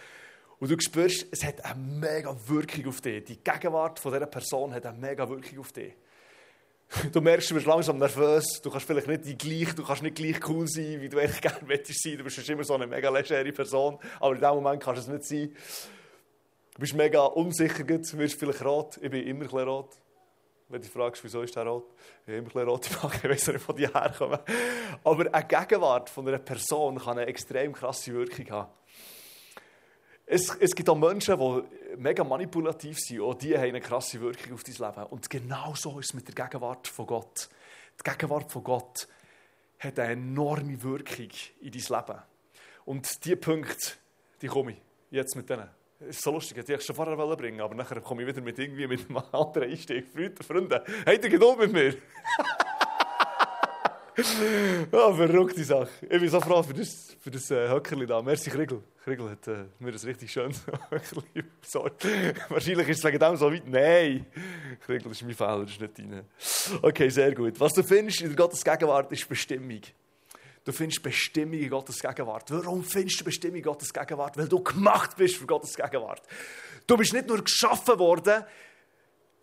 Und 0.59 0.71
du 0.71 0.79
spürst, 0.79 1.27
es 1.31 1.43
hat 1.43 1.63
eine 1.63 1.79
mega 1.79 2.35
Wirkung 2.47 2.87
auf 2.87 3.01
dich. 3.01 3.23
Die 3.25 3.43
Gegenwart 3.43 3.99
von 3.99 4.13
dieser 4.13 4.25
Person 4.25 4.73
hat 4.73 4.85
eine 4.85 4.97
mega 4.97 5.27
Wirkung 5.29 5.59
auf 5.59 5.71
dich. 5.71 5.93
Du 7.11 7.19
merkst, 7.19 7.49
du 7.49 7.55
bist 7.55 7.65
langsam 7.65 7.97
nervös, 7.97 8.61
du 8.61 8.69
kannst 8.69 8.85
vielleicht 8.85 9.07
nicht 9.07 9.39
gleich, 9.39 9.73
du 9.75 9.83
kannst 9.83 10.03
nicht 10.03 10.15
gleich 10.15 10.47
cool 10.47 10.67
sein, 10.67 11.01
wie 11.01 11.09
du 11.09 11.17
eigentlich 11.17 11.41
gerne 11.41 11.65
möchtest 11.65 12.03
sein. 12.03 12.17
Du 12.17 12.23
bist 12.23 12.49
immer 12.49 12.63
so 12.63 12.75
eine 12.75 12.87
mega 12.87 13.09
legere 13.09 13.51
Person, 13.51 13.97
aber 14.19 14.35
in 14.35 14.41
dem 14.41 14.49
Moment 14.49 14.81
kannst 14.81 15.07
du 15.07 15.11
es 15.11 15.17
nicht 15.17 15.25
sein. 15.25 15.55
Du 16.73 16.79
bist 16.79 16.93
mega 16.93 17.25
unsicher, 17.25 17.83
du 17.83 18.17
wirst 18.17 18.39
vielleicht 18.39 18.63
rot. 18.63 18.97
Ich 19.01 19.09
bin 19.09 19.25
immer 19.25 19.45
ein 19.45 19.67
rot. 19.67 19.95
Wenn 20.67 20.81
du 20.81 20.87
fragst, 20.87 21.23
wieso 21.23 21.43
ist 21.43 21.55
der 21.55 21.67
rot? 21.67 21.93
Ich 22.25 22.33
habe 22.33 22.37
immer 22.37 22.55
ein 22.55 22.67
rote 22.67 22.89
Backe, 22.95 23.17
ich 23.17 23.23
weiß 23.35 23.47
nicht, 23.49 23.67
wo 23.67 23.73
die 23.73 23.87
herkommen. 23.87 24.39
Aber 25.03 25.33
eine 25.33 25.45
Gegenwart 25.45 26.09
von 26.09 26.27
einer 26.27 26.39
Person 26.39 26.97
kann 26.97 27.19
eine 27.19 27.27
extrem 27.27 27.71
krasse 27.71 28.11
Wirkung 28.13 28.49
haben. 28.49 28.71
Es, 30.25 30.55
es 30.55 30.73
gibt 30.73 30.89
auch 30.89 30.95
Menschen, 30.95 31.37
die 31.37 31.97
mega 31.97 32.23
manipulativ 32.23 32.97
sind, 32.99 33.21
und 33.21 33.43
die 33.43 33.55
haben 33.55 33.65
eine 33.65 33.79
krasse 33.79 34.19
Wirkung 34.19 34.53
auf 34.53 34.63
dein 34.63 34.73
Leben. 34.73 35.03
Und 35.11 35.29
genau 35.29 35.75
so 35.75 35.99
ist 35.99 36.07
es 36.07 36.13
mit 36.15 36.27
der 36.27 36.33
Gegenwart 36.33 36.87
von 36.87 37.05
Gott. 37.05 37.47
Die 37.99 38.09
Gegenwart 38.09 38.51
von 38.51 38.63
Gott 38.63 39.07
hat 39.79 39.99
eine 39.99 40.13
enorme 40.13 40.81
Wirkung 40.81 41.29
in 41.61 41.71
dein 41.71 41.81
Leben. 41.81 42.21
Und 42.85 43.23
diese 43.23 43.37
Punkte, 43.37 43.91
die 44.41 44.47
komme 44.47 44.71
ich 44.71 44.81
jetzt 45.11 45.35
mit 45.35 45.47
denen. 45.47 45.69
Ist 46.07 46.21
so 46.21 46.31
lustig, 46.31 46.57
ich 46.57 46.69
wollte 46.69 46.83
schon 46.83 46.95
vorher 46.95 47.35
bringen, 47.35 47.61
aber 47.61 47.73
nachher 47.73 47.99
komme 48.01 48.21
ich 48.21 48.27
wieder 48.27 48.41
mit 48.41 48.59
irgendwie 48.59 48.87
mit 48.87 49.09
einem 49.09 49.23
anderen 49.31 49.69
Einstieg. 49.69 50.07
Freunde, 50.07 50.43
Freunde, 50.43 50.83
habt 51.05 51.23
ihr 51.23 51.29
Geduld 51.29 51.59
mit 51.59 51.73
mir? 51.73 51.95
oh, 54.91 55.13
verrückte 55.15 55.63
Sache. 55.63 55.89
Ich 56.01 56.19
bin 56.19 56.29
so 56.29 56.39
froh 56.39 56.61
für 56.63 56.73
das, 56.73 57.15
für 57.19 57.31
das 57.31 57.49
äh, 57.51 57.69
Höckerli 57.69 58.05
da. 58.05 58.21
Merci, 58.21 58.49
Kriegel. 58.49 58.83
Kriegel 59.03 59.29
hat 59.29 59.47
äh, 59.47 59.65
mir 59.79 59.91
das 59.91 60.05
richtig 60.05 60.35
Höckerli 60.35 61.43
besorgt. 61.61 62.05
Wahrscheinlich 62.49 62.89
ist 62.89 62.99
es 62.99 63.03
wegen 63.03 63.19
dem 63.19 63.35
so 63.35 63.51
weit. 63.51 63.67
Nein! 63.67 64.25
Kriegel, 64.85 65.11
ist 65.11 65.23
mein 65.23 65.33
Fehler, 65.33 65.63
das 65.63 65.71
ist 65.71 65.81
nicht 65.81 65.97
deine. 65.97 66.25
Okay, 66.81 67.09
sehr 67.09 67.33
gut. 67.33 67.59
Was 67.59 67.73
du 67.73 67.83
findest 67.83 68.21
in 68.21 68.35
Gottes 68.35 68.63
Gegenwart 68.63 69.11
ist 69.11 69.27
Bestimmung. 69.27 69.81
Du 70.65 70.71
findest 70.71 71.03
Bestimmung 71.03 71.59
in 71.59 71.69
Gottes 71.69 71.99
Gegenwart. 71.99 72.49
Warum 72.49 72.83
findest 72.83 73.21
du 73.21 73.23
Bestimmung 73.23 73.57
in 73.57 73.63
Gottes 73.63 73.93
Gegenwart? 73.93 74.35
Weil 74.35 74.47
du 74.47 74.61
gemacht 74.63 75.15
bist 75.15 75.37
für 75.37 75.45
Gottes 75.45 75.75
Gegenwart. 75.75 76.23
Du 76.87 76.97
bist 76.97 77.13
nicht 77.13 77.27
nur 77.27 77.43
geschaffen 77.43 77.99
worden, 77.99 78.43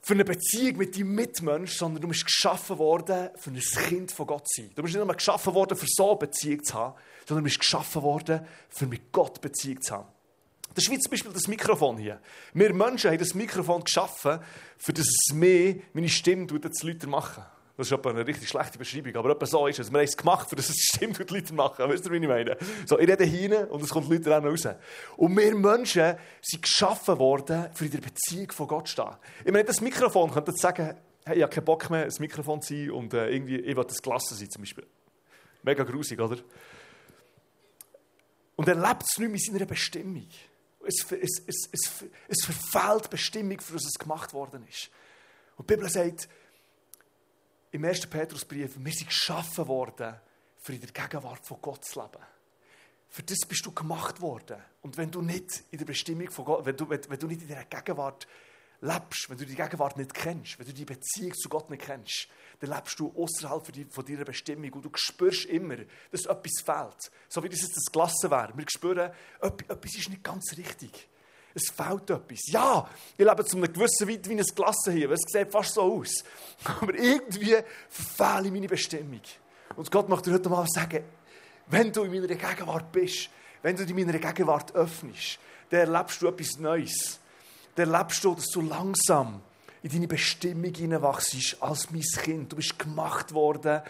für 0.04 0.14
eine 0.14 0.24
Beziehung 0.24 0.78
mit 0.78 0.96
deinem 0.96 1.14
Mitmensch, 1.14 1.76
sondern 1.76 2.02
du 2.02 2.08
bist 2.08 2.24
geschaffen 2.24 2.76
worden, 2.76 3.30
für 3.36 3.50
ein 3.50 3.60
Kind 3.60 4.10
von 4.10 4.26
Gott 4.26 4.48
zu 4.48 4.62
sein. 4.62 4.72
Du 4.74 4.82
bist 4.82 4.96
nicht 4.96 5.06
nur 5.06 5.14
geschaffen 5.14 5.54
worden, 5.54 5.78
für 5.78 5.86
so 5.88 6.10
eine 6.10 6.18
Beziehung 6.18 6.64
zu 6.64 6.74
haben, 6.74 6.94
sondern 7.24 7.44
du 7.44 7.48
bist 7.48 7.60
geschaffen 7.60 8.02
worden, 8.02 8.44
für 8.68 8.86
mit 8.88 9.12
Gott 9.12 9.40
Beziehung 9.40 9.80
zu 9.80 9.94
haben. 9.94 10.08
Das 10.74 10.84
ist 10.84 10.90
wie 10.90 10.98
zum 10.98 11.10
Beispiel 11.10 11.32
das 11.32 11.46
Mikrofon 11.46 11.98
hier. 11.98 12.20
Wir 12.52 12.74
Menschen 12.74 13.10
haben 13.10 13.18
das 13.18 13.34
Mikrofon 13.34 13.84
geschaffen, 13.84 14.40
für 14.76 14.92
das 14.92 15.06
es 15.06 15.34
mehr 15.34 15.76
meine 15.92 16.08
Stimme 16.08 16.48
zu 16.48 16.86
Leuten 16.86 17.08
machen. 17.08 17.44
Das 17.82 17.90
ist 17.90 18.06
eine 18.06 18.24
richtig 18.24 18.48
schlechte 18.48 18.78
Beschreibung, 18.78 19.16
aber 19.16 19.30
etwa 19.30 19.44
so 19.44 19.66
ist 19.66 19.80
es. 19.80 19.90
Wir 19.90 19.98
haben 19.98 20.04
es 20.04 20.16
gemacht, 20.16 20.46
das 20.56 20.70
es 20.70 20.76
stimmt, 20.76 21.18
was 21.18 21.26
die 21.26 21.34
Leute 21.34 21.52
machen. 21.52 21.88
Weißt 21.88 22.06
du, 22.06 22.12
wie 22.12 22.18
ich 22.18 22.28
meine? 22.28 22.56
So, 22.86 22.96
ich 22.96 23.08
rede 23.08 23.24
hinein 23.24 23.66
und 23.66 23.82
es 23.82 23.90
kommt 23.90 24.08
Leute 24.08 24.30
dann 24.30 24.46
raus. 24.46 24.68
Und 25.16 25.36
wir 25.36 25.52
Menschen 25.56 26.14
sind 26.40 26.62
geschaffen 26.62 27.18
worden, 27.18 27.66
für 27.74 27.86
in 27.86 27.90
der 27.90 27.98
Beziehung 27.98 28.52
von 28.52 28.68
Gott 28.68 28.86
zu 28.86 28.92
stehen. 28.92 29.16
Ich 29.44 29.50
meine, 29.50 29.64
das 29.64 29.80
Mikrofon 29.80 30.30
könnte 30.30 30.52
sagen, 30.52 30.94
hey, 31.24 31.36
ich 31.38 31.42
habe 31.42 31.52
keinen 31.52 31.64
Bock 31.64 31.90
mehr, 31.90 32.04
ein 32.04 32.12
Mikrofon 32.20 32.62
zu 32.62 32.72
sein 32.72 32.90
und 32.92 33.14
äh, 33.14 33.30
irgendwie, 33.30 33.56
ich 33.56 33.76
will 33.76 33.84
das 33.84 34.00
gelassen 34.00 34.36
sein, 34.36 34.48
zum 34.48 34.62
Beispiel. 34.62 34.86
Mega 35.64 35.82
grusig, 35.82 36.20
oder? 36.20 36.36
Und 38.54 38.68
er 38.68 38.76
lebt 38.76 39.02
es 39.02 39.18
nicht 39.18 39.32
mit 39.32 39.42
seiner 39.42 39.66
Bestimmung. 39.66 40.28
Es, 40.86 41.04
es, 41.10 41.42
es, 41.48 41.68
es, 41.72 42.04
es 42.28 42.44
verfehlt 42.44 43.06
die 43.06 43.08
Bestimmung, 43.08 43.60
für 43.60 43.72
das 43.72 43.86
es 43.86 43.98
gemacht 43.98 44.32
worden 44.32 44.64
ist. 44.68 44.88
Und 45.56 45.68
die 45.68 45.74
Bibel 45.74 45.90
sagt, 45.90 46.28
im 47.72 47.84
1. 47.84 48.06
Petrusbrief, 48.06 48.76
wir 48.78 48.92
sind 48.92 49.08
geschaffen 49.08 49.66
worden, 49.66 50.14
für 50.58 50.74
in 50.74 50.80
der 50.80 50.90
Gegenwart 50.90 51.44
von 51.44 51.58
Gott 51.60 51.84
zu 51.84 52.00
leben. 52.00 52.22
Für 53.08 53.22
das 53.22 53.40
bist 53.48 53.66
du 53.66 53.72
gemacht 53.72 54.20
worden. 54.20 54.58
Und 54.82 54.96
wenn 54.96 55.10
du 55.10 55.20
nicht 55.20 55.64
in 55.70 55.78
der 55.78 55.84
Bestimmung 55.84 56.30
von 56.30 56.44
Gott, 56.44 56.64
wenn 56.64 56.76
du, 56.76 56.88
wenn, 56.88 57.00
wenn 57.08 57.18
du 57.18 57.26
nicht 57.26 57.42
in 57.42 57.48
der 57.48 57.64
Gegenwart 57.64 58.26
lebst, 58.80 59.28
wenn 59.28 59.38
du 59.38 59.46
die 59.46 59.54
Gegenwart 59.54 59.96
nicht 59.96 60.14
kennst, 60.14 60.58
wenn 60.58 60.66
du 60.66 60.72
die 60.72 60.84
Beziehung 60.84 61.34
zu 61.34 61.48
Gott 61.48 61.70
nicht 61.70 61.82
kennst, 61.82 62.28
dann 62.60 62.70
lebst 62.70 62.98
du 63.00 63.12
außerhalb 63.16 63.66
von 63.90 64.04
deiner 64.04 64.24
Bestimmung 64.24 64.72
und 64.74 64.84
du 64.84 64.90
spürst 64.94 65.46
immer, 65.46 65.76
dass 66.10 66.26
etwas 66.26 66.62
fehlt. 66.64 67.10
So 67.28 67.42
wie 67.42 67.48
das 67.48 67.62
jetzt 67.62 67.76
das 67.76 67.90
Klasse 67.92 68.30
wäre. 68.30 68.52
Wir 68.56 68.66
spüren, 68.68 69.12
etwas 69.40 69.96
ist 69.96 70.10
nicht 70.10 70.22
ganz 70.22 70.54
richtig. 70.56 71.08
Es 71.54 71.70
fehlt 71.70 72.10
etwas. 72.10 72.40
Ja, 72.46 72.88
ich 73.16 73.24
lebe 73.24 73.44
zu 73.44 73.56
einem 73.56 73.72
gewissen 73.72 74.08
Weit 74.08 74.28
wie 74.28 74.38
ein 74.38 74.44
Klasse 74.54 74.92
hier, 74.92 75.08
weil 75.08 75.16
es 75.16 75.24
sieht 75.26 75.52
fast 75.52 75.74
so 75.74 75.82
aus. 75.82 76.24
Aber 76.64 76.94
irgendwie 76.94 77.56
verfehle 77.88 78.46
ich 78.46 78.52
meine 78.52 78.68
Bestimmung. 78.68 79.20
Und 79.76 79.90
Gott 79.90 80.08
möchte 80.08 80.30
dir 80.30 80.36
heute 80.36 80.48
mal 80.48 80.66
sagen, 80.66 81.04
wenn 81.68 81.92
du 81.92 82.04
in 82.04 82.10
meiner 82.10 82.26
Gegenwart 82.26 82.90
bist, 82.92 83.30
wenn 83.62 83.76
du 83.76 83.82
in 83.82 83.94
meiner 83.94 84.18
Gegenwart 84.18 84.74
öffnest, 84.74 85.38
dann 85.70 85.80
erlebst 85.80 86.20
du 86.20 86.28
etwas 86.28 86.58
Neues. 86.58 87.18
Dann 87.74 87.92
erlebst 87.92 88.24
du, 88.24 88.34
dass 88.34 88.48
du 88.48 88.60
langsam 88.60 89.40
in 89.82 89.90
deine 89.90 90.08
Bestimmung 90.08 90.74
hineinwachst 90.74 91.56
als 91.60 91.90
mein 91.90 92.02
Kind. 92.02 92.52
Du 92.52 92.56
bist 92.56 92.78
gemacht 92.78 93.32
worden, 93.32 93.82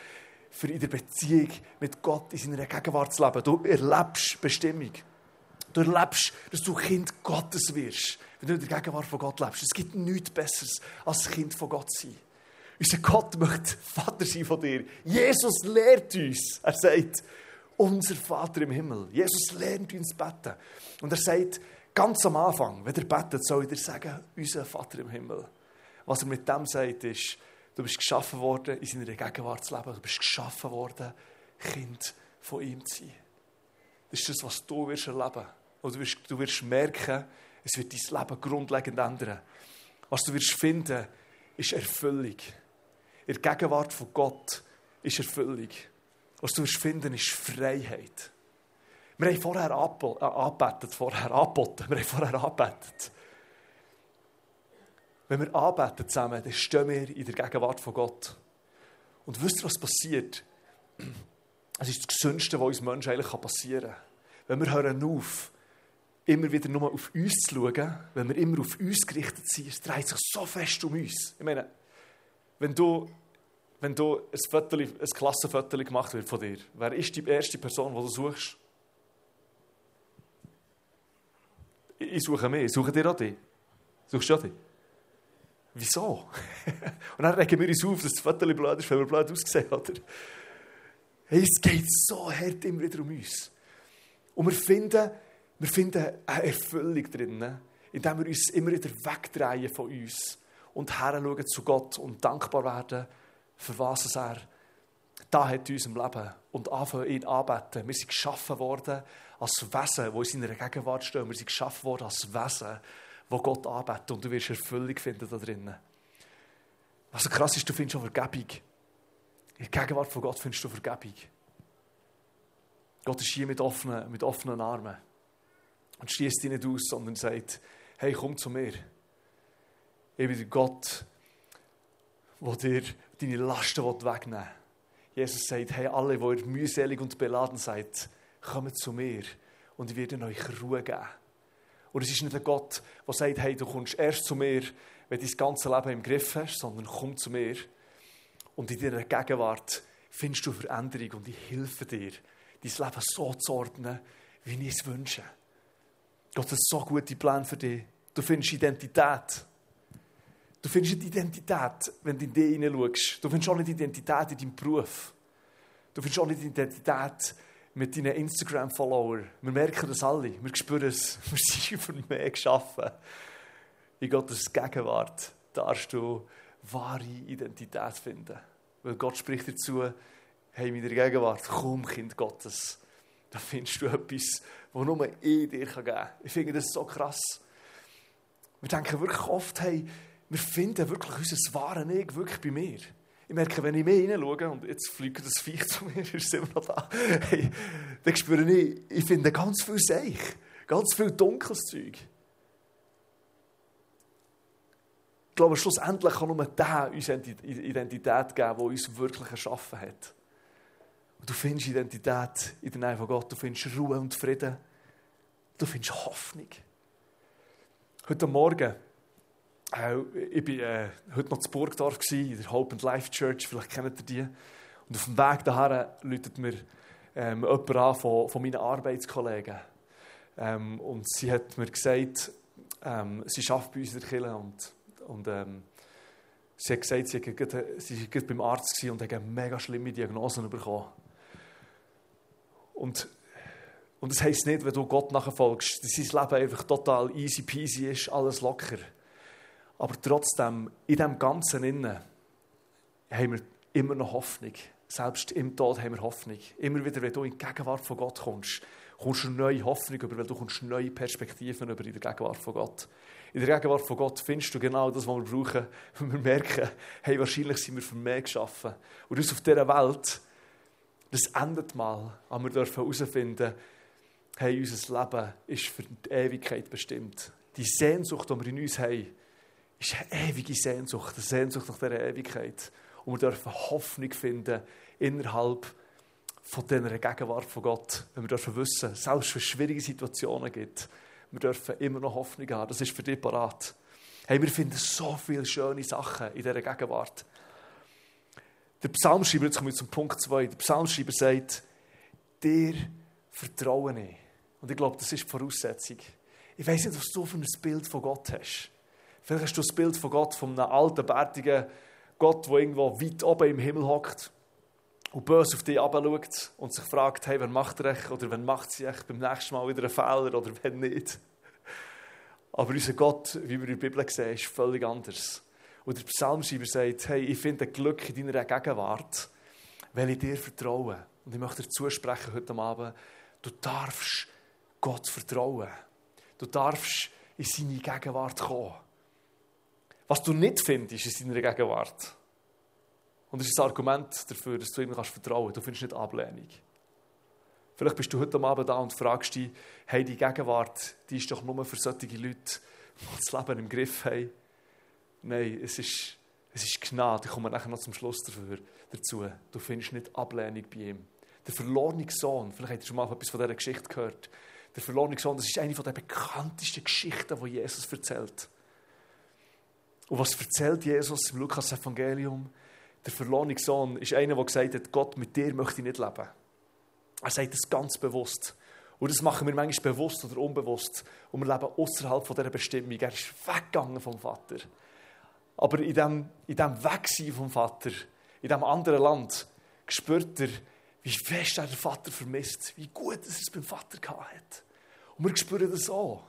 für 0.52 0.68
in 0.68 0.78
der 0.78 0.88
Beziehung 0.88 1.48
mit 1.80 2.02
Gott 2.02 2.32
in 2.32 2.38
seiner 2.38 2.66
Gegenwart 2.66 3.14
zu 3.14 3.24
leben. 3.24 3.42
Du 3.42 3.62
erlebst 3.64 4.40
Bestimmung. 4.40 4.92
Du 5.72 5.80
erlebst, 5.80 6.32
dass 6.50 6.60
du 6.62 6.74
Kind 6.74 7.22
Gottes 7.22 7.74
wirst, 7.74 8.18
wenn 8.40 8.48
du 8.48 8.54
in 8.54 8.68
der 8.68 8.80
Gegenwart 8.80 9.06
von 9.06 9.18
Gott 9.18 9.40
lebst. 9.40 9.62
Es 9.62 9.70
gibt 9.70 9.94
nichts 9.94 10.30
Besseres, 10.30 10.80
als 11.04 11.30
Kind 11.30 11.54
von 11.54 11.68
Gott 11.68 11.90
sein. 11.92 12.16
Unser 12.78 12.98
Gott 12.98 13.38
möchte 13.38 13.76
Vater 13.76 14.26
sein 14.26 14.44
von 14.44 14.60
dir. 14.60 14.84
Jesus 15.04 15.62
lehrt 15.64 16.14
uns. 16.14 16.60
Er 16.62 16.72
sagt, 16.72 17.22
unser 17.76 18.16
Vater 18.16 18.62
im 18.62 18.70
Himmel. 18.70 19.08
Jesus 19.12 19.52
lernt 19.52 19.92
uns 19.92 20.14
beten. 20.14 20.54
Und 21.00 21.12
er 21.12 21.18
sagt, 21.18 21.60
ganz 21.94 22.24
am 22.26 22.36
Anfang, 22.36 22.84
wenn 22.84 22.94
er 22.94 23.04
betet, 23.04 23.44
soll 23.46 23.66
er 23.68 23.76
sagen, 23.76 24.20
unser 24.36 24.64
Vater 24.64 24.98
im 25.00 25.10
Himmel. 25.10 25.46
Was 26.06 26.22
er 26.22 26.28
mit 26.28 26.48
dem 26.48 26.66
sagt, 26.66 27.04
ist, 27.04 27.38
du 27.76 27.82
bist 27.82 27.98
geschaffen 27.98 28.40
worden, 28.40 28.78
in 28.78 28.86
seiner 28.86 29.04
Gegenwart 29.14 29.64
zu 29.64 29.76
leben. 29.76 29.94
Du 29.94 30.00
bist 30.00 30.18
geschaffen 30.18 30.70
worden, 30.70 31.12
Kind 31.58 32.14
von 32.40 32.62
ihm 32.62 32.84
zu 32.84 33.04
sein. 33.04 33.14
Das 34.10 34.20
ist 34.20 34.28
das, 34.28 34.42
was 34.42 34.66
du 34.66 34.88
wirst 34.88 35.06
erleben 35.06 35.36
wirst. 35.36 35.61
Du 35.82 35.98
wirst, 35.98 36.18
du 36.28 36.38
wirst 36.38 36.62
merken, 36.62 37.24
es 37.64 37.76
wird 37.76 37.92
dein 37.92 38.20
Leben 38.20 38.40
grundlegend 38.40 38.98
ändern. 38.98 39.40
Was 40.08 40.22
du 40.22 40.32
wirst 40.32 40.52
finden, 40.52 41.06
ist 41.56 41.72
Erfüllung. 41.72 42.36
In 43.26 43.34
der 43.34 43.54
Gegenwart 43.54 43.92
von 43.92 44.12
Gott 44.12 44.62
ist 45.02 45.18
Erfüllung. 45.18 45.68
Was 46.40 46.52
du 46.52 46.62
wirst 46.62 46.76
finden, 46.76 47.14
ist 47.14 47.30
Freiheit. 47.30 48.30
Wir 49.18 49.28
haben 49.28 49.40
vorher 49.40 49.70
angebetet, 49.70 50.94
vorher 50.94 51.30
angeboten, 51.30 51.84
wir 51.88 51.96
haben 51.96 52.04
vorher 52.04 52.34
angebetet. 52.34 53.12
Wenn 55.28 55.40
wir 55.40 55.54
anbeten 55.54 56.08
zusammen, 56.08 56.42
dann 56.42 56.52
stehen 56.52 56.88
wir 56.88 57.16
in 57.16 57.24
der 57.24 57.34
Gegenwart 57.34 57.80
von 57.80 57.94
Gott. 57.94 58.36
Und 59.24 59.42
wisst 59.42 59.60
ihr, 59.60 59.64
was 59.64 59.78
passiert? 59.78 60.44
Es 61.78 61.88
ist 61.88 62.00
das 62.00 62.08
Gesündeste, 62.08 62.58
was 62.60 62.66
uns 62.66 62.80
Menschen 62.80 63.12
eigentlich 63.12 63.40
passieren 63.40 63.90
kann. 63.90 64.00
Wenn 64.48 64.60
wir 64.60 64.72
hören 64.72 65.02
auf, 65.04 65.52
immer 66.24 66.50
wieder 66.52 66.68
nur 66.68 66.92
auf 66.92 67.10
uns 67.14 67.34
zu 67.48 67.54
schauen, 67.54 67.98
wenn 68.14 68.28
wir 68.28 68.36
immer 68.36 68.60
auf 68.60 68.78
uns 68.78 69.06
gerichtet 69.06 69.48
sind, 69.48 69.68
es 69.68 69.80
dreht 69.80 70.06
sich 70.06 70.18
so 70.32 70.46
fest 70.46 70.82
um 70.84 70.92
uns. 70.92 71.34
Ich 71.38 71.44
meine, 71.44 71.68
wenn 72.58 72.74
du, 72.74 73.08
wenn 73.80 73.94
du 73.94 74.18
ein, 74.18 74.38
Foto, 74.50 74.76
ein 74.76 75.06
Klassenfoto 75.14 75.76
gemacht 75.78 76.14
wird 76.14 76.28
von 76.28 76.40
dir, 76.40 76.58
wer 76.74 76.92
ist 76.92 77.16
die 77.16 77.24
erste 77.24 77.58
Person, 77.58 77.94
die 77.94 78.00
du 78.00 78.08
suchst? 78.08 78.56
Ich 81.98 82.22
suche 82.22 82.48
mich. 82.48 82.72
Suche 82.72 82.92
dir 82.92 83.10
auch 83.10 83.16
dich? 83.16 83.34
Suchst 84.06 84.30
du 84.30 84.34
auch 84.34 84.42
dich? 84.42 84.52
Wieso? 85.74 86.28
Und 87.16 87.24
dann 87.24 87.34
regen 87.34 87.58
wir 87.60 87.68
uns 87.68 87.84
auf, 87.84 88.02
dass 88.02 88.12
das 88.12 88.20
Foto 88.20 88.46
blöd 88.46 88.78
ist, 88.78 88.90
weil 88.90 88.98
wir 88.98 89.06
blöd 89.06 89.30
aussehen, 89.30 89.66
oder? 89.70 89.94
Hey, 91.26 91.42
es 91.42 91.60
geht 91.60 91.84
so 91.88 92.30
hart 92.30 92.64
immer 92.64 92.82
wieder 92.82 93.00
um 93.00 93.08
uns. 93.08 93.50
Und 94.34 94.46
wir 94.46 94.52
finden, 94.52 95.10
wir 95.62 95.68
finden 95.68 96.18
eine 96.26 96.42
Erfüllung 96.42 97.08
drin, 97.08 97.58
indem 97.92 98.18
wir 98.18 98.26
uns 98.26 98.50
immer 98.50 98.72
wieder 98.72 98.90
wegdrehen 98.90 99.72
von 99.72 99.92
uns 99.92 100.36
und 100.74 100.98
heranschauen 100.98 101.46
zu 101.46 101.62
Gott 101.62 102.00
und 102.00 102.24
dankbar 102.24 102.64
werden, 102.64 103.06
für 103.54 103.78
was 103.78 104.16
er 104.16 104.38
da 105.30 105.48
hat 105.48 105.68
in 105.68 105.76
unserem 105.76 105.94
Leben 105.94 106.30
und 106.50 106.72
anfangen, 106.72 107.06
ihn 107.06 107.24
anbeten. 107.24 107.86
Wir 107.86 107.94
sind 107.94 108.08
geschaffen 108.08 108.58
worden 108.58 109.04
als 109.38 109.64
Wesen, 109.72 110.12
die 110.12 110.18
in 110.18 110.42
seiner 110.42 110.48
Gegenwart 110.48 111.04
stehen. 111.04 111.28
Wir 111.28 111.36
sind 111.36 111.46
geschaffen 111.46 111.84
worden 111.84 112.04
als 112.06 112.34
Wesen, 112.34 112.80
wo 113.28 113.38
Gott 113.38 113.64
anbetet 113.64 114.10
und 114.10 114.24
du 114.24 114.32
wirst 114.32 114.50
Erfüllung 114.50 114.96
finden 114.96 115.28
da 115.30 115.36
drinnen. 115.36 115.76
Was 117.12 117.30
krass 117.30 117.56
ist, 117.56 117.68
du 117.68 117.72
findest 117.72 117.94
auch 117.94 118.10
Vergebung. 118.10 118.48
In 119.58 119.70
der 119.70 119.80
Gegenwart 119.80 120.10
von 120.10 120.22
Gott 120.22 120.40
findest 120.40 120.64
du 120.64 120.68
Vergebung. 120.68 121.14
Gott 123.04 123.20
ist 123.20 123.30
hier 123.30 123.46
mit 123.46 123.60
offenen, 123.60 124.10
mit 124.10 124.24
offenen 124.24 124.60
Armen 124.60 124.96
und 126.02 126.10
schließt 126.10 126.42
dich 126.42 126.50
nicht 126.50 126.66
aus, 126.66 126.88
sondern 126.88 127.14
sagt, 127.14 127.60
hey, 127.96 128.12
komm 128.12 128.36
zu 128.36 128.50
mir. 128.50 128.72
Ich 130.16 130.26
bin 130.26 130.36
der 130.36 130.46
Gott, 130.46 131.06
der 132.40 132.56
dir 132.56 132.82
deine 133.20 133.36
Lasten 133.36 133.84
wegnehmen 133.84 134.40
will. 134.40 135.24
Jesus 135.24 135.46
sagt, 135.46 135.70
hey, 135.70 135.86
alle, 135.86 136.18
die 136.18 136.40
ihr 136.40 136.46
mühselig 136.46 137.00
und 137.00 137.16
beladen 137.18 137.56
seid, 137.56 138.10
kommt 138.40 138.76
zu 138.76 138.92
mir 138.92 139.22
und 139.76 139.92
ich 139.92 139.96
werde 139.96 140.24
euch 140.24 140.60
Ruhe 140.60 140.82
geben. 140.82 141.06
Und 141.92 142.02
es 142.02 142.10
ist 142.10 142.22
nicht 142.22 142.34
ein 142.34 142.42
Gott, 142.42 142.82
der 143.06 143.14
sagt, 143.14 143.38
hey, 143.38 143.54
du 143.54 143.64
kommst 143.64 143.94
erst 143.94 144.24
zu 144.24 144.34
mir, 144.34 144.62
wenn 145.08 145.20
du 145.20 145.26
dein 145.26 145.36
ganze 145.36 145.68
Leben 145.68 145.90
im 145.90 146.02
Griff 146.02 146.34
hast, 146.34 146.58
sondern 146.58 146.84
komm 146.84 147.16
zu 147.16 147.30
mir. 147.30 147.54
Und 148.56 148.72
in 148.72 148.80
deiner 148.80 149.04
Gegenwart 149.04 149.84
findest 150.10 150.46
du 150.46 150.52
Veränderung 150.52 151.18
und 151.18 151.28
ich 151.28 151.36
helfe 151.48 151.86
dir, 151.86 152.10
dein 152.10 152.72
Leben 152.72 153.02
so 153.02 153.34
zu 153.34 153.52
ordnen, 153.52 154.00
wie 154.44 154.66
ich 154.66 154.74
es 154.74 154.84
wünsche. 154.84 155.22
Gott 156.34 156.50
hat 156.50 156.58
so 156.60 156.80
gute 156.80 157.16
Pläne 157.16 157.44
für 157.44 157.56
dich. 157.56 157.84
Du 158.14 158.22
findest 158.22 158.52
Identität. 158.54 159.44
Du 160.62 160.68
findest 160.68 160.96
nicht 160.96 161.06
Identität, 161.08 161.92
wenn 162.02 162.18
du 162.18 162.24
in 162.24 162.32
dich 162.32 162.52
hineinschaust. 162.52 163.24
Du 163.24 163.28
findest 163.28 163.48
auch 163.48 163.56
nicht 163.56 163.68
Identität 163.68 164.32
in 164.32 164.38
deinem 164.38 164.54
Beruf. 164.54 165.12
Du 165.92 166.00
findest 166.00 166.20
auch 166.20 166.26
nicht 166.26 166.42
Identität 166.42 167.34
mit 167.74 167.96
deinen 167.96 168.14
Instagram-Followern. 168.14 169.28
Wir 169.40 169.52
merken 169.52 169.88
das 169.88 170.02
alle. 170.02 170.32
Wir 170.42 170.56
spüren 170.56 170.88
es. 170.88 171.18
Wir 171.30 171.38
sind 171.38 171.82
für 171.82 171.92
mehr 171.92 172.30
geschaffen. 172.30 172.90
In 174.00 174.10
Gottes 174.10 174.52
Gegenwart 174.52 175.32
darfst 175.52 175.92
du 175.92 176.26
wahre 176.62 177.04
Identität 177.04 177.98
finden. 177.98 178.38
Weil 178.82 178.94
Gott 178.94 179.16
spricht 179.16 179.48
dazu, 179.48 179.92
hey, 180.52 180.68
in 180.68 180.82
der 180.82 180.90
Gegenwart, 180.90 181.42
komm, 181.48 181.84
Kind 181.86 182.16
Gottes. 182.16 182.78
Da 183.32 183.38
findest 183.38 183.80
du 183.80 183.86
etwas, 183.86 184.42
das 184.74 184.84
nur 184.84 185.08
ich 185.22 185.48
dir 185.48 185.66
geben 185.66 185.84
kann. 185.84 186.08
Ich 186.22 186.32
finde 186.32 186.52
das 186.52 186.66
so 186.70 186.84
krass. 186.84 187.18
Wir 188.60 188.68
denken 188.68 189.00
wirklich 189.00 189.26
oft, 189.26 189.60
hey, 189.62 189.86
wir 190.28 190.38
finden 190.38 190.88
wirklich 190.88 191.16
unser 191.16 191.54
wahres 191.54 191.86
Ich 191.90 192.14
wirklich 192.14 192.40
bei 192.40 192.50
mir. 192.50 192.78
Ich 193.26 193.34
merke, 193.34 193.62
wenn 193.62 193.74
ich 193.74 193.84
mehr 193.84 193.94
hineinschaue, 193.94 194.50
und 194.50 194.64
jetzt 194.64 194.90
fliegt 194.90 195.24
das 195.24 195.42
Viech 195.42 195.66
zu 195.68 195.86
mir, 195.86 196.02
ist 196.02 196.34
immer 196.34 196.46
noch 196.54 196.64
da, 196.66 196.90
hey, 197.30 197.50
dann 198.04 198.16
spüre 198.16 198.50
ich, 198.50 198.82
ich 198.90 199.04
finde 199.04 199.32
ganz 199.32 199.62
viel 199.62 199.78
Seich, 199.78 200.36
ganz 200.66 200.94
viel 200.94 201.10
dunkles 201.10 201.60
Zeug. 201.60 201.96
Ich 205.30 205.36
glaube, 205.36 205.56
schlussendlich 205.56 206.12
kann 206.12 206.28
nur 206.28 206.44
der 206.44 206.90
uns 206.92 207.08
Identität 207.08 208.36
geben, 208.36 208.58
die 208.58 208.64
uns 208.64 208.96
wirklich 208.98 209.30
erschaffen 209.30 209.80
hat. 209.80 210.14
Und 211.22 211.30
du 211.30 211.34
findest 211.34 211.68
Identität 211.68 212.56
in 212.62 212.72
der 212.72 212.80
Nähe 212.80 212.96
von 212.96 213.06
Gott, 213.06 213.30
du 213.30 213.36
findest 213.36 213.78
Ruhe 213.78 213.96
und 213.96 214.12
Frieden, 214.12 214.56
du 215.56 215.66
findest 215.66 216.04
Hoffnung. 216.04 216.48
Heute 218.08 218.26
Morgen 218.26 218.74
äh, 219.72 220.00
ich 220.32 220.44
war 220.48 220.54
äh, 220.54 220.88
heute 221.14 221.30
noch 221.30 221.38
in 221.44 221.50
Burgdorf, 221.52 222.00
in 222.10 222.36
der 222.36 222.50
Hope 222.50 222.72
and 222.72 222.82
Life 222.82 223.08
Church, 223.12 223.46
vielleicht 223.46 223.70
kennt 223.70 224.00
ihr 224.00 224.04
die. 224.04 224.20
Und 224.88 224.96
auf 224.96 225.04
dem 225.04 225.16
Weg 225.16 225.44
dahin 225.44 225.86
läutet 226.02 226.38
mir 226.38 226.54
ähm, 227.14 227.42
jemand 227.42 227.76
an 227.76 227.94
von, 227.94 228.28
von 228.28 228.42
meinen 228.42 228.56
Arbeitskollegen. 228.56 229.60
Ähm, 230.38 230.80
und 230.80 231.08
sie 231.08 231.30
hat 231.30 231.56
mir 231.56 231.70
gesagt, 231.70 232.32
ähm, 232.84 233.22
sie 233.28 233.48
arbeitet 233.48 233.72
bei 233.72 233.80
uns 233.80 233.94
in 233.94 234.00
der 234.00 234.08
Kirche 234.08 234.36
und, 234.36 234.72
und 235.06 235.28
ähm, 235.28 235.62
sie 236.56 236.72
hat 236.72 236.80
gesagt, 236.80 237.06
sie 237.06 238.14
war 238.14 238.22
beim 238.26 238.40
Arzt 238.40 238.82
und 238.82 239.00
hat 239.00 239.12
eine 239.12 239.24
mega 239.24 239.60
schlimme 239.60 239.92
Diagnosen 239.92 240.50
bekommen. 240.50 240.86
Und, 242.82 243.06
und 244.00 244.10
das 244.10 244.20
heisst 244.22 244.44
nicht, 244.44 244.64
wenn 244.64 244.72
du 244.72 244.84
Gott 244.84 245.12
nachfolgst, 245.12 245.84
dass 245.84 245.92
sein 245.92 246.20
Leben 246.20 246.42
einfach 246.42 246.64
total 246.64 247.16
easy 247.16 247.42
peasy 247.42 247.86
ist, 247.86 248.08
alles 248.08 248.40
locker. 248.40 248.78
Aber 249.78 249.94
trotzdem, 250.02 250.68
in 250.88 250.96
dem 250.96 251.16
Ganzen 251.16 251.62
innen 251.62 252.00
haben 253.08 253.32
wir 253.32 253.40
immer 253.72 253.94
noch 253.94 254.12
Hoffnung. 254.12 254.54
Selbst 254.88 255.30
im 255.30 255.54
Tod 255.54 255.80
haben 255.80 255.94
wir 255.94 256.02
Hoffnung. 256.02 256.40
Immer 256.58 256.84
wieder, 256.84 257.00
wenn 257.02 257.12
du 257.12 257.22
in 257.22 257.38
die 257.38 257.38
Gegenwart 257.38 257.84
von 257.84 257.96
Gott 257.96 258.18
kommst, 258.18 258.62
kommst 258.98 259.22
du 259.22 259.30
neue 259.30 259.64
Hoffnung 259.64 260.00
über, 260.00 260.18
weil 260.18 260.26
du 260.26 260.34
kommst 260.34 260.64
neue 260.64 260.90
Perspektiven 260.90 261.68
über 261.68 261.84
in 261.86 261.92
der 261.92 262.00
Gegenwart 262.00 262.38
von 262.38 262.54
Gott. 262.54 262.88
In 263.32 263.46
der 263.46 263.60
Gegenwart 263.60 263.82
von 263.82 263.96
Gott 263.96 264.18
findest 264.18 264.52
du 264.56 264.58
genau 264.58 264.90
das, 264.90 265.06
was 265.06 265.14
wir 265.14 265.22
brauchen, 265.22 265.68
wenn 266.00 266.12
wir 266.14 266.18
merken, 266.18 266.68
hey, 267.02 267.16
wahrscheinlich 267.16 267.58
sind 267.58 267.76
wir 267.76 267.82
für 267.82 267.94
mehr 267.94 268.22
geschaffen. 268.22 268.74
Und 269.08 269.20
das 269.20 269.30
auf 269.30 269.40
dieser 269.40 269.68
Welt, 269.68 270.20
das 271.12 271.26
endet 271.34 271.74
mal, 271.74 272.18
aber 272.30 272.44
wir 272.44 272.50
dürfen 272.50 272.82
herausfinden, 272.82 273.54
hey, 274.38 274.58
unser 274.58 275.00
Leben 275.00 275.32
ist 275.46 275.66
für 275.66 275.82
die 275.82 276.10
Ewigkeit 276.10 276.70
bestimmt. 276.70 277.32
Die 277.58 277.64
Sehnsucht, 277.64 278.30
die 278.30 278.40
wir 278.40 278.46
in 278.46 278.60
uns 278.60 278.78
haben, 278.78 279.06
ist 279.78 279.94
eine 280.10 280.30
ewige 280.30 280.54
Sehnsucht, 280.54 281.14
eine 281.14 281.22
Sehnsucht 281.22 281.68
nach 281.68 281.76
dieser 281.76 282.00
Ewigkeit. 282.00 282.72
Und 283.04 283.20
wir 283.20 283.28
dürfen 283.28 283.52
Hoffnung 283.52 284.10
finden 284.12 284.62
innerhalb 284.98 285.66
von 286.40 286.66
dieser 286.66 286.98
Gegenwart 286.98 287.44
von 287.44 287.62
Gott. 287.62 288.06
Wenn 288.14 288.24
wir 288.24 288.28
dürfen 288.28 288.56
wissen, 288.56 288.94
selbst 288.94 289.34
wenn 289.34 289.42
es 289.42 289.44
schwierige 289.44 289.80
Situationen 289.82 290.50
gibt, 290.50 290.88
wir 291.30 291.40
dürfen 291.40 291.76
immer 291.78 292.00
noch 292.00 292.14
Hoffnung 292.14 292.48
haben. 292.52 292.68
Das 292.68 292.80
ist 292.80 292.92
für 292.96 293.02
dich 293.02 293.20
parat. 293.20 293.74
Hey, 294.26 294.40
wir 294.40 294.48
finden 294.48 294.78
so 294.78 295.18
viele 295.22 295.44
schöne 295.44 295.84
Sachen 295.84 296.28
in 296.28 296.42
dieser 296.42 296.62
Gegenwart. 296.62 297.26
Der 298.82 298.88
Psalmschreiber, 298.88 299.44
jetzt 299.44 299.58
komme 299.58 299.70
ich 299.70 299.76
zum 299.76 299.88
Punkt 299.88 300.20
2, 300.20 300.46
der 300.46 300.56
Psalmschreiber 300.56 301.12
sagt, 301.12 301.62
dir 302.42 302.74
vertraue 303.30 303.92
ich. 304.00 304.16
Und 304.60 304.70
ich 304.70 304.76
glaube, 304.76 304.96
das 304.96 305.12
ist 305.12 305.24
die 305.24 305.28
Voraussetzung. 305.28 305.98
Ich 306.56 306.66
weiß 306.66 306.86
nicht, 306.86 306.98
was 306.98 307.10
du 307.12 307.24
für 307.24 307.36
ein 307.36 307.46
Bild 307.60 307.86
von 307.86 308.02
Gott 308.02 308.32
hast. 308.32 308.70
Vielleicht 309.22 309.44
hast 309.44 309.56
du 309.56 309.60
das 309.60 309.74
Bild 309.74 309.96
von 309.96 310.10
Gott, 310.10 310.34
von 310.34 310.58
einem 310.58 310.70
alten, 310.70 311.06
bärtigen 311.06 311.66
Gott, 312.18 312.46
der 312.46 312.54
irgendwo 312.54 313.00
weit 313.00 313.22
oben 313.22 313.50
im 313.50 313.58
Himmel 313.58 313.84
hockt 313.84 314.32
und 315.12 315.24
böse 315.24 315.56
auf 315.56 315.62
dich 315.62 315.76
schaut 315.76 316.52
und 316.56 316.74
sich 316.74 316.84
fragt, 316.84 317.26
hey, 317.28 317.38
wer 317.38 317.48
macht 317.48 317.80
recht 317.82 318.10
oder 318.10 318.30
wer 318.30 318.38
macht 318.38 318.72
sie 318.72 318.84
echt 318.84 319.06
beim 319.06 319.18
nächsten 319.18 319.54
Mal 319.54 319.68
wieder 319.68 319.82
einen 319.82 319.90
Fehler 319.90 320.34
oder 320.34 320.50
wenn 320.62 320.80
nicht. 320.80 321.20
Aber 322.52 322.70
unser 322.70 322.94
Gott, 322.94 323.38
wie 323.44 323.60
wir 323.60 323.68
in 323.68 323.78
der 323.78 323.88
Bibel 323.88 324.08
sehen, 324.10 324.34
ist 324.34 324.46
völlig 324.46 324.84
anders. 324.84 325.42
Und 325.84 325.98
der 325.98 326.04
Psalmschreiber 326.04 326.66
sagt, 326.66 327.08
hey, 327.08 327.24
ich 327.24 327.38
finde 327.38 327.66
Glück 327.66 328.08
in 328.08 328.26
deiner 328.26 328.44
Gegenwart, 328.44 329.28
weil 329.92 330.10
ich 330.10 330.18
dir 330.18 330.36
vertraue. 330.36 331.06
Und 331.24 331.34
ich 331.34 331.40
möchte 331.40 331.62
dir 331.62 331.68
zusprechen 331.68 332.32
heute 332.34 332.54
Abend, 332.54 332.94
du 333.42 333.50
darfst 333.50 334.28
Gott 334.80 335.08
vertrauen. 335.08 335.68
Du 336.38 336.46
darfst 336.46 337.10
in 337.36 337.44
seine 337.44 337.78
Gegenwart 337.78 338.40
kommen. 338.40 338.74
Was 340.08 340.22
du 340.22 340.32
nicht 340.32 340.60
findest 340.60 341.20
in 341.20 341.28
seiner 341.28 341.42
Gegenwart, 341.42 342.14
und 343.32 343.38
das 343.38 343.48
ist 343.48 343.58
das 343.58 343.64
Argument 343.64 344.30
dafür, 344.30 344.58
dass 344.58 344.70
du 344.72 344.82
ihm 344.82 344.94
kannst 344.94 345.10
vertrauen 345.10 345.46
kannst. 345.46 345.56
Du 345.56 345.60
findest 345.62 345.82
nicht 345.82 345.94
Ablehnung. 345.94 346.48
Vielleicht 347.76 347.96
bist 347.96 348.12
du 348.12 348.20
heute 348.20 348.38
Abend 348.44 348.68
da 348.68 348.76
und 348.76 348.92
fragst 348.92 349.34
dich, 349.34 349.50
hey, 349.86 350.04
die 350.04 350.16
Gegenwart, 350.16 350.94
die 351.08 351.16
ist 351.16 351.30
doch 351.30 351.42
nur 351.42 351.64
für 351.64 351.76
solche 351.76 352.06
Leute, 352.18 352.60
die 353.00 353.16
das 353.16 353.32
Leben 353.32 353.60
im 353.60 353.68
Griff 353.70 354.04
haben. 354.04 354.30
Nein, 355.22 355.60
es 355.62 355.78
ist, 355.78 356.16
es 356.52 356.64
ist 356.64 356.80
Gnade. 356.80 357.22
Ich 357.26 357.30
komme 357.30 357.50
nachher 357.50 357.68
noch 357.68 357.78
zum 357.78 357.94
Schluss 357.94 358.22
dafür, 358.22 358.58
dazu. 358.90 359.26
Du 359.50 359.58
findest 359.58 359.92
nicht 359.92 360.14
Ablehnung 360.16 360.64
bei 360.74 360.80
ihm. 360.80 361.06
Der 361.46 361.54
verlorene 361.54 362.06
Sohn, 362.08 362.52
vielleicht 362.52 362.72
habt 362.72 362.82
ihr 362.82 362.86
schon 362.86 362.96
mal 362.96 363.10
etwas 363.10 363.30
von 363.30 363.40
dieser 363.40 363.54
Geschichte 363.54 363.88
gehört. 363.88 364.30
Der 364.74 364.82
verlorene 364.82 365.18
Sohn, 365.18 365.36
das 365.36 365.46
ist 365.46 365.58
eine 365.58 365.74
der 365.74 365.92
bekanntesten 365.92 366.84
Geschichten, 366.84 367.44
die 367.44 367.50
Jesus 367.50 367.92
erzählt. 367.92 368.48
Und 370.08 370.18
was 370.18 370.38
erzählt 370.40 370.84
Jesus 370.84 371.30
im 371.30 371.38
Lukas-Evangelium? 371.38 372.50
Der 373.04 373.12
verlorene 373.12 373.58
Sohn 373.58 373.96
ist 373.96 374.14
einer, 374.14 374.34
der 374.34 374.44
gesagt 374.44 374.74
hat, 374.74 374.92
Gott, 374.92 375.16
mit 375.16 375.36
dir 375.36 375.52
möchte 375.54 375.80
ich 375.80 375.84
nicht 375.84 375.98
leben. 375.98 376.28
Er 377.22 377.30
sagt 377.30 377.52
das 377.52 377.68
ganz 377.68 377.98
bewusst. 377.98 378.56
Und 378.98 379.10
das 379.10 379.22
machen 379.22 379.46
wir 379.48 379.54
manchmal 379.54 379.92
bewusst 379.92 380.24
oder 380.24 380.36
unbewusst. 380.38 381.04
Und 381.32 381.44
wir 381.44 381.52
leben 381.52 381.72
außerhalb 381.76 382.24
dieser 382.24 382.50
Bestimmung. 382.50 382.92
Er 382.92 383.12
ist 383.12 383.34
weggegangen 383.46 384.00
vom 384.00 384.18
Vater. 384.18 384.56
Aber 385.62 385.78
in 385.78 385.94
dem, 385.94 386.28
in 386.48 386.56
dem 386.56 386.82
Wegsein 386.82 387.32
vom 387.32 387.48
Vater, 387.48 387.90
in 388.40 388.48
diesem 388.48 388.64
anderen 388.64 389.00
Land, 389.00 389.46
spürt 389.86 390.40
er, 390.40 390.48
wie 391.04 391.10
fest 391.10 391.56
er 391.56 391.68
den 391.68 391.76
Vater 391.76 392.10
vermisst, 392.10 392.72
wie 392.74 392.88
gut 392.88 393.20
er 393.22 393.28
es 393.28 393.48
beim 393.48 393.62
Vater 393.62 393.98
hat. 394.08 394.64
Und 395.16 395.28
wir 395.28 395.36
spüren 395.36 395.70
das 395.70 395.88
auch. 395.88 396.24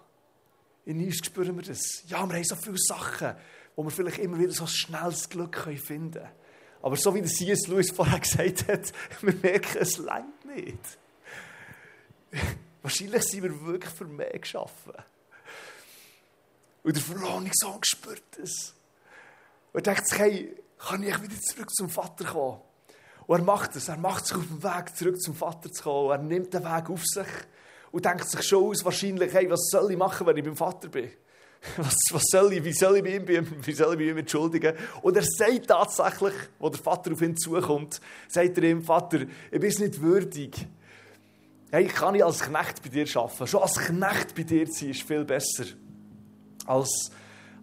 In 0.85 1.03
uns 1.03 1.17
spüren 1.17 1.55
wir 1.55 1.63
das. 1.63 2.03
Ja, 2.05 2.23
wir 2.29 2.35
haben 2.35 2.43
so 2.43 2.55
viele 2.55 2.77
Sachen, 2.77 3.35
wo 3.75 3.83
wir 3.83 3.89
vielleicht 3.89 4.19
immer 4.19 4.37
wieder 4.37 4.51
so 4.51 4.67
schnelles 4.67 5.27
Glück 5.27 5.67
finden 5.83 6.11
können. 6.11 6.29
Aber 6.83 6.95
so 6.95 7.15
wie 7.15 7.21
der 7.21 7.31
C.S. 7.31 7.65
Lewis 7.65 7.89
vorher 7.89 8.19
gesagt 8.19 8.67
hat, 8.67 8.93
wir 9.21 9.33
merken, 9.33 9.79
es 9.79 9.97
längt 9.97 10.45
nicht. 10.45 10.99
Wahrscheinlich 12.83 13.23
sind 13.23 13.41
wir 13.41 13.65
wirklich 13.65 13.93
für 13.95 14.05
mehr 14.05 14.37
geschaffen. 14.37 14.93
Und 16.83 16.95
der 16.95 17.01
verlorene 17.01 17.49
Sohn 17.51 17.79
spürt 17.83 18.37
es. 18.37 18.75
Und 19.73 19.87
er 19.87 19.93
denkt 19.93 20.07
sich, 20.07 20.19
hey, 20.19 20.55
kann 20.77 21.03
ich 21.03 21.21
wieder 21.21 21.39
zurück 21.41 21.71
zum 21.73 21.89
Vater 21.89 22.25
kommen? 22.25 22.61
Und 23.25 23.39
er 23.39 23.43
macht 23.43 23.75
es. 23.75 23.87
Er 23.87 23.97
macht 23.97 24.27
sich 24.27 24.37
auf 24.37 24.47
den 24.47 24.63
Weg, 24.63 24.95
zurück 24.95 25.19
zum 25.19 25.35
Vater 25.35 25.71
zu 25.71 25.83
kommen. 25.83 26.11
Er 26.11 26.17
nimmt 26.17 26.53
den 26.53 26.63
Weg 26.63 26.89
auf 26.89 27.03
sich 27.03 27.27
und 27.91 28.05
denkt 28.05 28.29
sich 28.29 28.43
schon 28.43 28.63
aus, 28.63 28.83
wahrscheinlich, 28.85 29.33
hey, 29.33 29.49
was 29.49 29.69
soll 29.69 29.91
ich 29.91 29.97
machen, 29.97 30.27
wenn 30.27 30.37
ich 30.37 30.43
beim 30.43 30.55
Vater 30.55 30.89
bin? 30.89 31.09
Was, 31.77 31.95
was 32.11 32.23
soll 32.25 32.51
ich, 32.51 32.63
wie 32.65 32.73
soll 32.73 32.97
ich 32.97 33.03
bei 33.05 33.15
ihm, 33.15 33.47
wie 33.65 33.71
soll 33.71 33.93
ich 33.93 33.99
bei 33.99 34.11
ihm 34.11 34.17
entschuldigen? 34.17 34.75
Und 35.01 35.15
er 35.15 35.23
sagt 35.23 35.67
tatsächlich, 35.67 36.33
wo 36.59 36.67
der 36.67 36.81
Vater 36.81 37.13
auf 37.13 37.21
ihn 37.21 37.37
zukommt, 37.37 38.01
sagt 38.27 38.57
er 38.57 38.63
ihm, 38.65 38.83
Vater, 38.83 39.21
ich 39.49 39.59
bin 39.61 39.69
nicht 39.69 40.01
würdig. 40.01 40.67
Hey, 41.71 41.85
ich 41.85 41.93
kann 41.93 42.15
nicht 42.15 42.25
als 42.25 42.41
Knecht 42.41 42.83
bei 42.83 42.89
dir 42.89 43.07
arbeiten. 43.15 43.47
Schon 43.47 43.61
als 43.61 43.75
Knecht 43.75 44.35
bei 44.35 44.43
dir 44.43 44.69
zu 44.69 44.79
sein, 44.81 44.89
ist 44.89 45.03
viel 45.03 45.23
besser 45.23 45.63
als, 46.65 47.11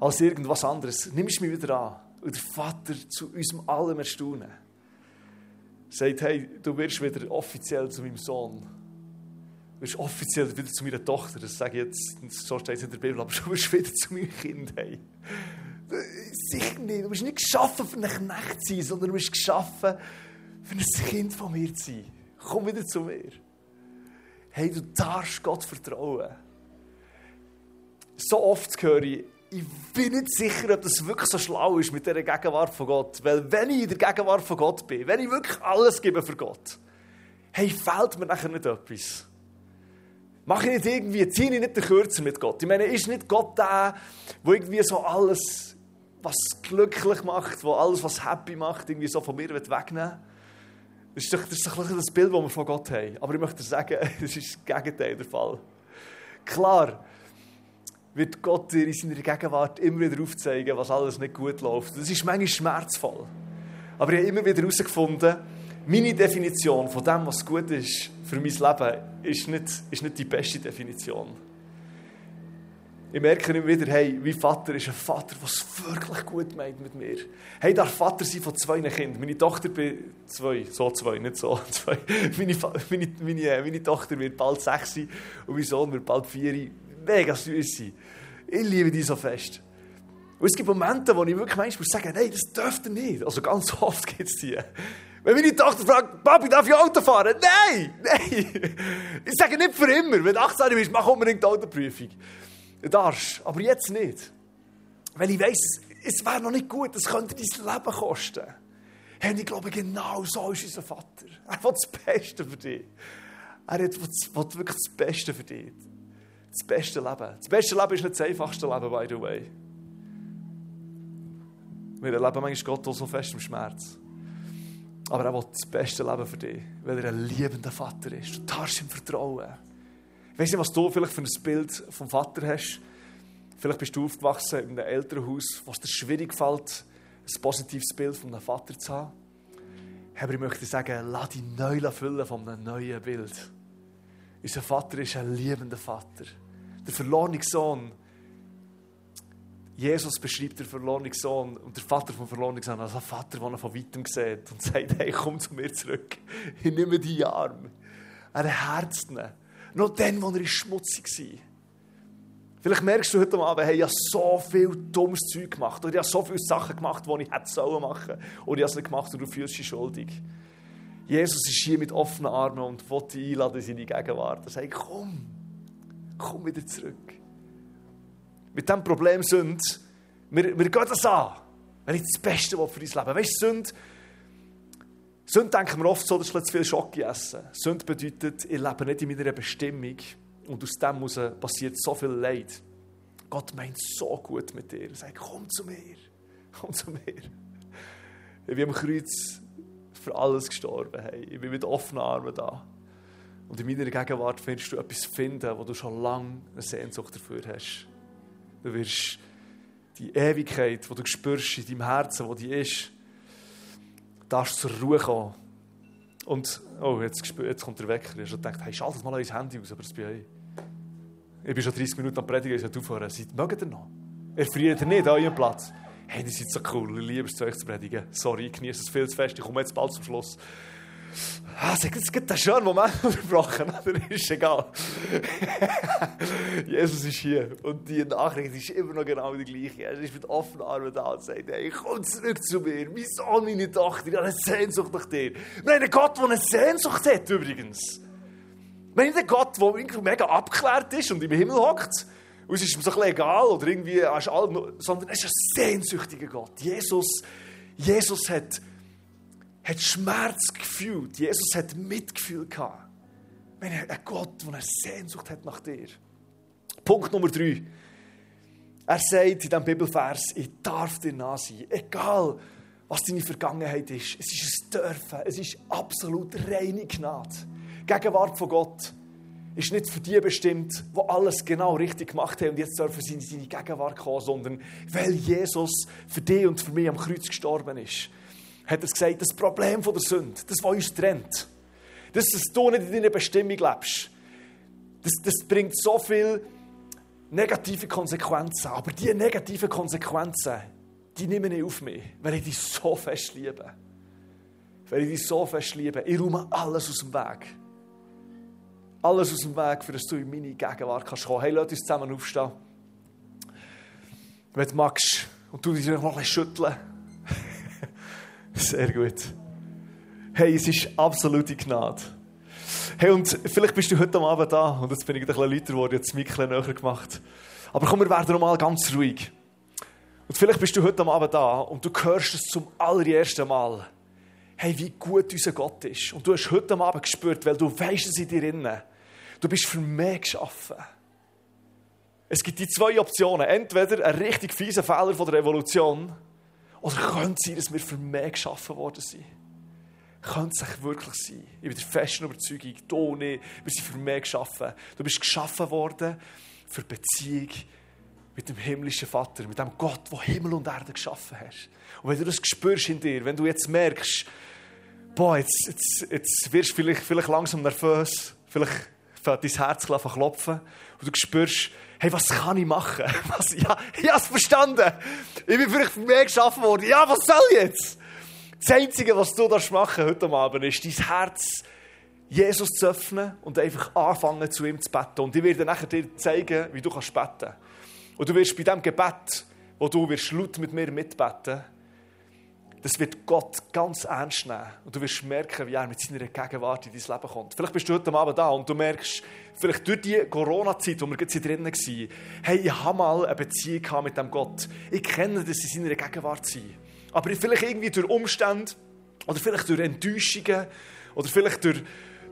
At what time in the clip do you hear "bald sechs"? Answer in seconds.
84.36-84.96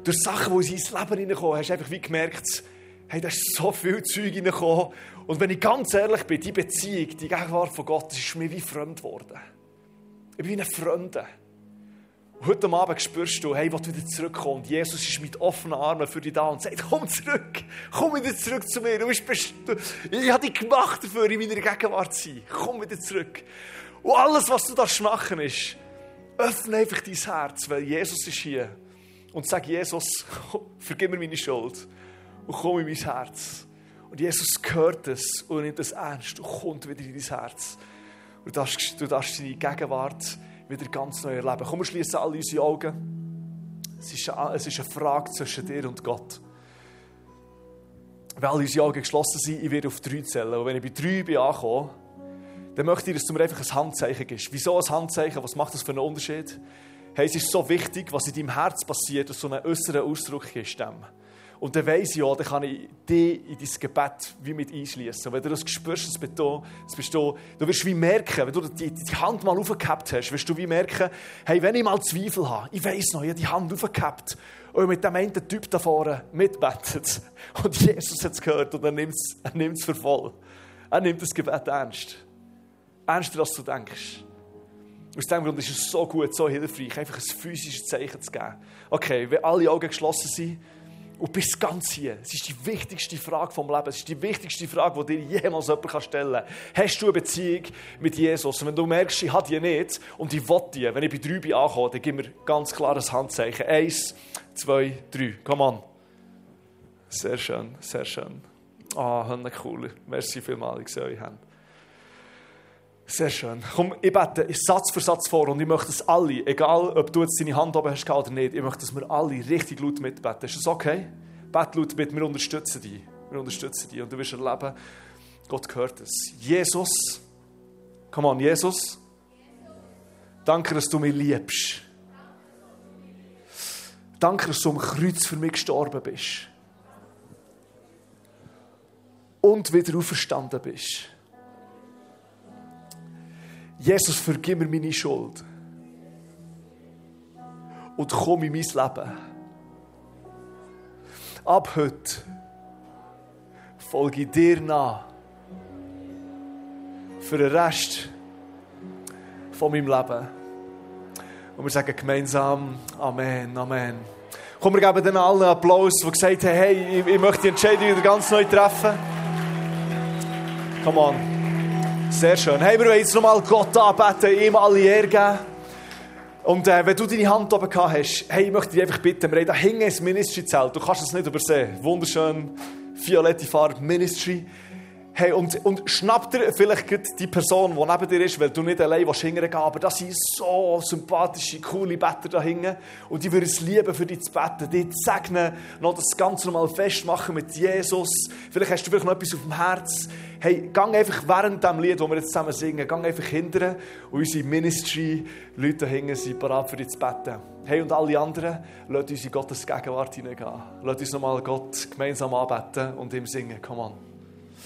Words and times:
durch 0.03 0.19
Sachen, 0.19 0.59
die 0.61 0.73
in 0.73 0.79
sein 0.79 1.01
Leben 1.03 1.19
hineinkommen, 1.19 1.59
hast 1.59 1.69
du 1.69 1.73
einfach 1.75 1.91
wie 1.91 2.01
gemerkt, 2.01 2.63
Hey, 3.11 3.23
da 3.23 3.29
ist 3.29 3.57
so 3.57 3.73
viel 3.73 4.03
Zeug 4.03 4.35
reingekommen. 4.35 4.93
Und 5.27 5.41
wenn 5.41 5.49
ich 5.49 5.61
ganz 5.61 5.95
ehrlich 5.95 6.25
bin, 6.25 6.43
die 6.43 6.53
Beziehung, 6.53 7.09
die 7.17 7.29
Gegenwart 7.29 7.75
von 7.75 7.87
Gott, 7.87 8.13
ist 8.13 8.37
mir 8.37 8.51
wie 8.51 8.61
fremd 8.61 8.99
geworden. 8.99 9.39
Ich 10.41 10.45
bin 10.45 10.61
ein 10.61 10.67
Fremder. 10.67 11.27
Heute 12.47 12.73
Abend 12.73 13.03
spürst 13.03 13.43
du, 13.43 13.57
hey, 13.57 13.67
ich 13.67 13.73
will 13.73 13.85
wieder 13.89 14.07
zurückkommen. 14.07 14.63
Und 14.63 14.71
Jesus 14.71 15.03
ist 15.03 15.21
mit 15.21 15.41
offenen 15.41 15.75
Armen 15.75 16.07
für 16.07 16.21
dich 16.21 16.33
da 16.33 16.47
und 16.47 16.63
sagt, 16.63 16.81
komm 16.89 17.09
zurück, 17.09 17.65
komm 17.91 18.15
wieder 18.15 18.37
zurück 18.37 18.69
zu 18.69 18.81
mir. 18.81 19.01
Du 19.01 19.09
bist, 19.09 19.25
ich 20.09 20.31
habe 20.31 20.47
dich 20.47 20.55
gemacht 20.55 21.03
dafür, 21.03 21.29
in 21.29 21.41
meiner 21.41 21.61
Gegenwart 21.61 22.15
zu 22.15 22.29
sein. 22.29 22.43
Komm 22.49 22.81
wieder 22.81 23.01
zurück. 23.01 23.43
Und 24.05 24.15
alles, 24.15 24.49
was 24.49 24.63
du 24.67 24.77
da 24.77 24.87
machen 25.03 25.41
ist, 25.41 25.77
öffne 26.37 26.77
einfach 26.77 27.01
dein 27.01 27.15
Herz, 27.15 27.69
weil 27.69 27.83
Jesus 27.83 28.25
ist 28.25 28.39
hier. 28.39 28.69
Und 29.33 29.45
sag, 29.49 29.67
Jesus, 29.67 30.25
vergib 30.79 31.11
mir 31.11 31.19
meine 31.19 31.37
Schuld 31.37 31.89
und 32.47 32.55
komm 32.55 32.79
in 32.79 32.87
mein 32.87 32.95
Herz. 32.95 33.67
Und 34.09 34.21
Jesus 34.21 34.55
hört 34.71 35.09
es 35.09 35.43
und 35.49 35.63
nimmt 35.65 35.81
es 35.81 35.91
ernst 35.91 36.39
und 36.39 36.47
kommt 36.47 36.89
wieder 36.89 37.01
in 37.01 37.13
dein 37.13 37.41
Herz. 37.41 37.77
Du 38.45 38.51
darfst, 38.51 39.01
du 39.01 39.07
darfst 39.07 39.37
seine 39.37 39.55
Gegenwart 39.55 40.39
wieder 40.69 40.87
ganz 40.87 41.23
neu 41.25 41.37
erleben. 41.37 41.65
Komm, 41.65 41.81
wir 41.81 41.85
schließen 41.85 42.17
alle 42.17 42.37
unsere 42.37 42.63
Augen. 42.63 43.83
Es 43.99 44.13
ist, 44.13 44.31
eine, 44.31 44.55
es 44.55 44.67
ist 44.67 44.79
eine 44.81 44.89
Frage 44.89 45.31
zwischen 45.33 45.67
dir 45.67 45.89
und 45.89 46.03
Gott. 46.05 46.41
Alle 48.41 48.61
unsere 48.61 48.85
Augen 48.85 49.01
geschlossen 49.01 49.41
sind, 49.41 49.63
ich 49.63 49.71
werde 49.71 49.89
auf 49.89 50.01
drei 50.01 50.23
zählen. 50.23 50.55
Und 50.55 50.67
wenn 50.67 50.77
ich 50.77 50.83
bei 50.83 50.91
drei 50.91 51.23
bin 51.25 51.37
angekommen, 51.37 51.91
dann 52.77 52.87
möchte 52.87 53.11
ich, 53.11 53.17
dass 53.17 53.27
du 53.27 53.33
mir 53.33 53.41
einfach 53.41 53.59
ein 53.59 53.75
Handzeichen 53.75 54.27
gibst. 54.27 54.53
Wieso 54.53 54.79
ein 54.79 54.89
Handzeichen? 54.89 55.43
Was 55.43 55.57
macht 55.57 55.75
das 55.75 55.83
für 55.83 55.91
einen 55.91 55.99
Unterschied? 55.99 56.61
Hey, 57.15 57.27
es 57.27 57.35
ist 57.35 57.51
so 57.51 57.69
wichtig, 57.69 58.13
was 58.13 58.29
in 58.29 58.35
deinem 58.35 58.55
Herz 58.55 58.85
passiert, 58.85 59.29
dass 59.29 59.41
so 59.41 59.51
einen 59.51 59.67
äußeren 59.67 60.03
Ausdruck 60.03 60.55
ist. 60.55 60.79
Dem. 60.79 60.95
Und 61.61 61.75
dann 61.75 61.87
weiss 61.87 62.15
ich 62.15 62.23
auch, 62.23 62.37
dann 62.37 62.47
kann 62.47 62.63
ich 62.63 62.89
dich 63.09 63.45
in 63.49 63.59
dein 63.59 63.69
Gebet 63.81 64.35
wie 64.43 64.55
mit 64.55 64.73
einschließen. 64.73 65.27
Und 65.27 65.33
wenn 65.33 65.43
du 65.43 65.49
das 65.49 65.69
spürst, 65.69 66.07
das 66.07 66.19
bist 66.19 66.39
du, 66.39 67.37
du, 67.59 67.67
wirst 67.67 67.85
wie 67.85 67.95
merken, 67.95 68.47
wenn 68.47 68.53
du 68.53 68.61
die, 68.69 68.93
die 68.93 69.17
Hand 69.17 69.43
mal 69.43 69.59
aufgehabt 69.59 70.13
hast, 70.13 70.31
wirst 70.31 70.49
du 70.49 70.57
wie 70.57 70.67
merken, 70.67 71.11
hey, 71.45 71.61
wenn 71.61 71.75
ich 71.75 71.83
mal 71.83 72.01
Zweifel 72.01 72.49
habe, 72.49 72.69
ich 72.71 72.85
weiss 72.85 73.13
noch, 73.13 73.23
ich 73.23 73.31
habe 73.31 73.41
die 73.41 73.47
Hand 73.47 73.73
aufgehabt 73.73 74.39
und 74.73 74.87
mit 74.87 75.03
dem 75.03 75.17
einen 75.17 75.49
Typ 75.49 75.69
da 75.69 75.81
vorne 75.81 76.25
mitbetet. 76.33 77.23
Und 77.65 77.81
Jesus 77.81 78.23
hat 78.25 78.33
es 78.33 78.41
gehört 78.41 78.75
und 78.75 78.85
er 78.85 78.93
nimmt 78.93 79.15
es 79.15 79.37
er 79.43 79.57
nimmt's 79.57 79.85
für 79.85 79.95
voll. 79.95 80.33
Er 80.91 81.01
nimmt 81.01 81.21
das 81.21 81.31
Gebet 81.31 81.67
ernst. 81.67 82.17
Ernster, 83.07 83.41
als 83.41 83.53
du 83.55 83.63
denkst. 83.63 84.23
Aus 85.17 85.25
diesem 85.25 85.43
Grund 85.43 85.59
ist 85.59 85.71
es 85.71 85.91
so 85.91 86.07
gut, 86.07 86.33
so 86.35 86.49
hilfreich, 86.49 86.97
einfach 86.97 87.17
ein 87.17 87.21
physisches 87.21 87.87
Zeichen 87.87 88.23
zu 88.23 88.31
geben. 88.31 88.55
Okay, 88.89 89.29
wenn 89.29 89.43
alle 89.43 89.69
Augen 89.69 89.89
geschlossen 89.89 90.29
sind, 90.29 90.61
und 91.19 91.33
bist 91.33 91.59
ganz 91.59 91.91
hier. 91.91 92.19
Es 92.23 92.33
ist 92.33 92.49
die 92.49 92.67
wichtigste 92.67 93.17
Frage 93.17 93.53
vom 93.53 93.69
Leben. 93.69 93.89
Es 93.89 93.97
ist 93.97 94.09
die 94.09 94.21
wichtigste 94.21 94.69
Frage, 94.69 95.05
die 95.05 95.17
dir 95.17 95.41
jemals 95.41 95.67
jemand 95.67 96.03
stellen 96.03 96.33
kann. 96.33 96.45
Hast 96.75 97.03
du 97.03 97.07
eine 97.07 97.13
Beziehung 97.13 97.65
mit 98.01 98.17
Jesus? 98.17 98.61
Und 98.61 98.69
wenn 98.69 98.77
du 98.77 98.87
merkst, 98.87 99.23
ich 99.23 99.33
habe 99.33 99.47
die 99.47 99.61
nicht 99.61 100.01
und 100.17 100.33
ich 100.33 100.49
will 100.49 100.63
die, 100.75 100.95
wenn 100.95 101.03
ich 101.03 101.11
bei 101.11 101.19
drei 101.19 101.39
bin 101.39 101.55
ankomme, 101.55 101.91
dann 101.91 102.03
gib 102.03 102.15
mir 102.15 102.31
ganz 102.45 102.73
klares 102.73 103.13
Handzeichen. 103.13 103.67
Eins, 103.67 104.15
zwei, 104.55 104.99
drei. 105.11 105.35
Komm 105.43 105.63
an. 105.63 105.83
Sehr 107.09 107.37
schön, 107.37 107.75
sehr 107.81 108.05
schön. 108.05 108.43
Ah, 108.95 109.33
oh, 109.33 109.49
cool. 109.65 109.91
Merci 110.07 110.41
vielmals, 110.41 110.81
ich 110.83 110.89
sehe 110.89 111.05
euch. 111.05 111.19
Sehr 113.11 113.31
schön. 113.31 113.63
Komm, 113.75 113.95
ich 114.03 114.13
bete 114.13 114.47
Satz 114.53 114.93
für 114.93 115.01
Satz 115.01 115.31
vor 115.31 115.49
und 115.49 115.59
ich 115.59 115.67
möchte, 115.67 115.87
dass 115.87 116.07
alle, 116.07 116.47
egal 116.47 116.91
ob 116.91 117.11
du 117.11 117.23
jetzt 117.23 117.41
deine 117.41 117.57
Hand 117.57 117.75
oben 117.75 117.91
hast 117.91 118.09
oder 118.09 118.31
nicht, 118.31 118.55
ich 118.55 118.63
möchte, 118.63 118.81
dass 118.81 118.95
wir 118.95 119.11
alle 119.11 119.31
richtig 119.49 119.81
laut 119.81 119.99
mitbeten. 119.99 120.45
Ist 120.45 120.57
das 120.57 120.67
okay? 120.67 121.07
Bete 121.51 121.79
laut 121.79 121.97
mit, 121.97 122.15
wir 122.15 122.27
unterstützen 122.27 122.83
dich. 122.83 123.01
Wir 123.31 123.41
unterstützen 123.41 123.89
dich 123.89 124.03
und 124.03 124.13
du 124.13 124.19
wirst 124.19 124.35
erleben, 124.35 124.75
Gott 125.49 125.67
gehört 125.67 126.03
es. 126.03 126.35
Jesus, 126.39 127.23
komm 128.11 128.27
on, 128.27 128.41
Jesus, 128.41 128.99
danke, 130.45 130.75
dass 130.75 130.91
du 130.91 130.99
mich 130.99 131.15
liebst. 131.15 131.81
Danke, 134.21 134.49
dass 134.49 134.61
du 134.61 134.69
am 134.69 134.79
Kreuz 134.79 135.27
für 135.27 135.37
mich 135.37 135.53
gestorben 135.53 136.03
bist. 136.03 136.47
Und 139.41 139.73
wieder 139.73 139.97
auferstanden 139.97 140.61
bist. 140.61 141.09
Jesus, 143.79 144.17
vergib 144.17 144.59
mir 144.59 144.67
meine 144.67 144.93
Schuld. 144.93 145.45
Und 147.97 148.13
komm 148.13 148.43
in 148.43 148.53
mein 148.53 148.63
Leben. 148.63 149.13
Ab 151.45 151.77
heute 151.77 152.23
folge 153.79 154.23
ich 154.23 154.31
dir 154.31 154.61
nach. 154.61 155.05
Für 157.21 157.39
den 157.39 157.51
Rest 157.51 158.09
von 159.53 159.73
meinem 159.73 159.89
Leben. 159.89 160.29
Und 161.57 161.65
wir 161.65 161.71
sagen 161.71 161.95
gemeinsam 161.97 162.77
Amen, 162.99 163.57
Amen. 163.57 163.97
Komm, 164.61 164.75
wir 164.75 164.81
geben 164.81 165.05
den 165.05 165.17
allen 165.17 165.43
Applaus, 165.43 165.95
die 166.05 166.11
gesagt 166.11 166.45
haben, 166.45 166.55
hey, 166.55 167.01
ich, 167.07 167.21
möchte 167.21 167.43
die 167.43 167.49
Entscheidung 167.49 167.89
wieder 167.89 168.01
ganz 168.01 168.31
neu 168.31 168.45
treffen. 168.45 168.99
Come 170.85 170.99
on. 170.99 171.28
Sehr 172.11 172.37
schön. 172.37 172.59
Hey, 172.59 172.79
wir 172.79 172.87
wollen 172.87 172.99
jetzt 172.99 173.15
nochmal 173.15 173.41
Gott 173.43 173.77
anbeten, 173.77 174.41
ihm 174.41 174.57
alle 174.57 174.81
Ehre 174.81 175.07
geben. 175.07 175.39
Und 176.43 176.67
äh, 176.67 176.85
wenn 176.85 176.97
du 176.97 177.07
deine 177.07 177.29
Hand 177.29 177.53
oben 177.53 177.69
gehabt 177.69 177.99
hast, 177.99 178.25
hey, 178.29 178.45
ich 178.45 178.51
möchte 178.51 178.73
dich 178.73 178.83
einfach 178.83 178.99
bitten, 178.99 179.31
wir 179.31 179.39
haben 179.39 179.47
da 179.47 179.55
hinten 179.55 179.83
ein 179.83 180.05
Ministry-Zelt. 180.05 180.75
Du 180.75 180.81
kannst 180.81 181.03
es 181.03 181.13
nicht 181.13 181.27
übersehen. 181.27 181.77
Wunderschön, 181.83 182.51
violette 182.95 183.45
Farbe, 183.45 183.81
Ministry. 183.81 184.47
Hey, 185.21 185.33
und, 185.33 185.67
und 185.67 185.91
schnapp 185.91 186.31
dir 186.31 186.53
vielleicht 186.53 187.19
die 187.19 187.27
Person, 187.27 187.75
die 187.75 187.85
neben 187.85 188.09
dir 188.09 188.25
ist, 188.25 188.39
weil 188.39 188.51
du 188.51 188.63
nicht 188.63 188.81
allein 188.81 189.05
hingehen 189.13 189.53
aber 189.53 189.81
das 189.81 189.99
sind 189.99 190.15
so 190.17 190.81
sympathische, 190.81 191.61
coole 191.61 191.99
Better 191.99 192.29
da 192.29 192.41
hinten. 192.41 192.77
Und 193.09 193.25
die 193.25 193.33
würden 193.33 193.47
es 193.47 193.61
lieben, 193.61 193.93
für 193.93 194.07
dich 194.07 194.21
zu 194.21 194.31
beten, 194.31 194.71
dich 194.71 194.91
zu 194.91 195.11
segnen, 195.11 195.55
noch 195.81 195.95
das 195.95 196.17
Ganze 196.17 196.47
nochmal 196.47 196.69
festmachen 196.69 197.35
mit 197.35 197.51
Jesus. 197.51 198.09
Vielleicht 198.53 198.71
hast 198.71 198.87
du 198.87 198.91
vielleicht 198.93 199.07
noch 199.07 199.13
etwas 199.15 199.35
auf 199.35 199.43
dem 199.43 199.57
Herz. 199.57 200.09
Hey, 200.39 200.71
gang 200.73 200.95
einfach 200.95 201.27
während 201.27 201.65
dem 201.65 201.81
Lied, 201.81 201.99
das 201.99 202.09
wir 202.09 202.15
jetzt 202.15 202.29
zusammen 202.29 202.53
singen, 202.53 202.87
gang 202.87 203.05
einfach 203.05 203.25
hinterher 203.25 203.75
und 204.13 204.21
unsere 204.21 204.45
Ministry-Leute 204.45 205.79
da 205.79 205.87
hinten 205.87 206.15
sind 206.15 206.39
bereit 206.39 206.71
für 206.71 206.77
dich 206.77 206.91
zu 206.91 206.99
beten. 207.01 207.41
Hey, 207.65 207.81
und 207.81 207.91
alle 207.91 208.17
anderen, 208.21 208.59
lasst 208.89 209.11
uns 209.11 209.25
in 209.25 209.33
Gottes 209.33 209.67
Gegenwart 209.67 210.15
hineingehen. 210.15 210.63
Lasst 210.85 211.01
uns 211.01 211.13
nochmal 211.13 211.43
Gott 211.43 211.91
gemeinsam 211.91 212.33
anbeten 212.35 212.95
und 212.95 213.13
ihm 213.13 213.27
singen. 213.27 213.61
Come 213.61 213.81
on. 213.81 214.08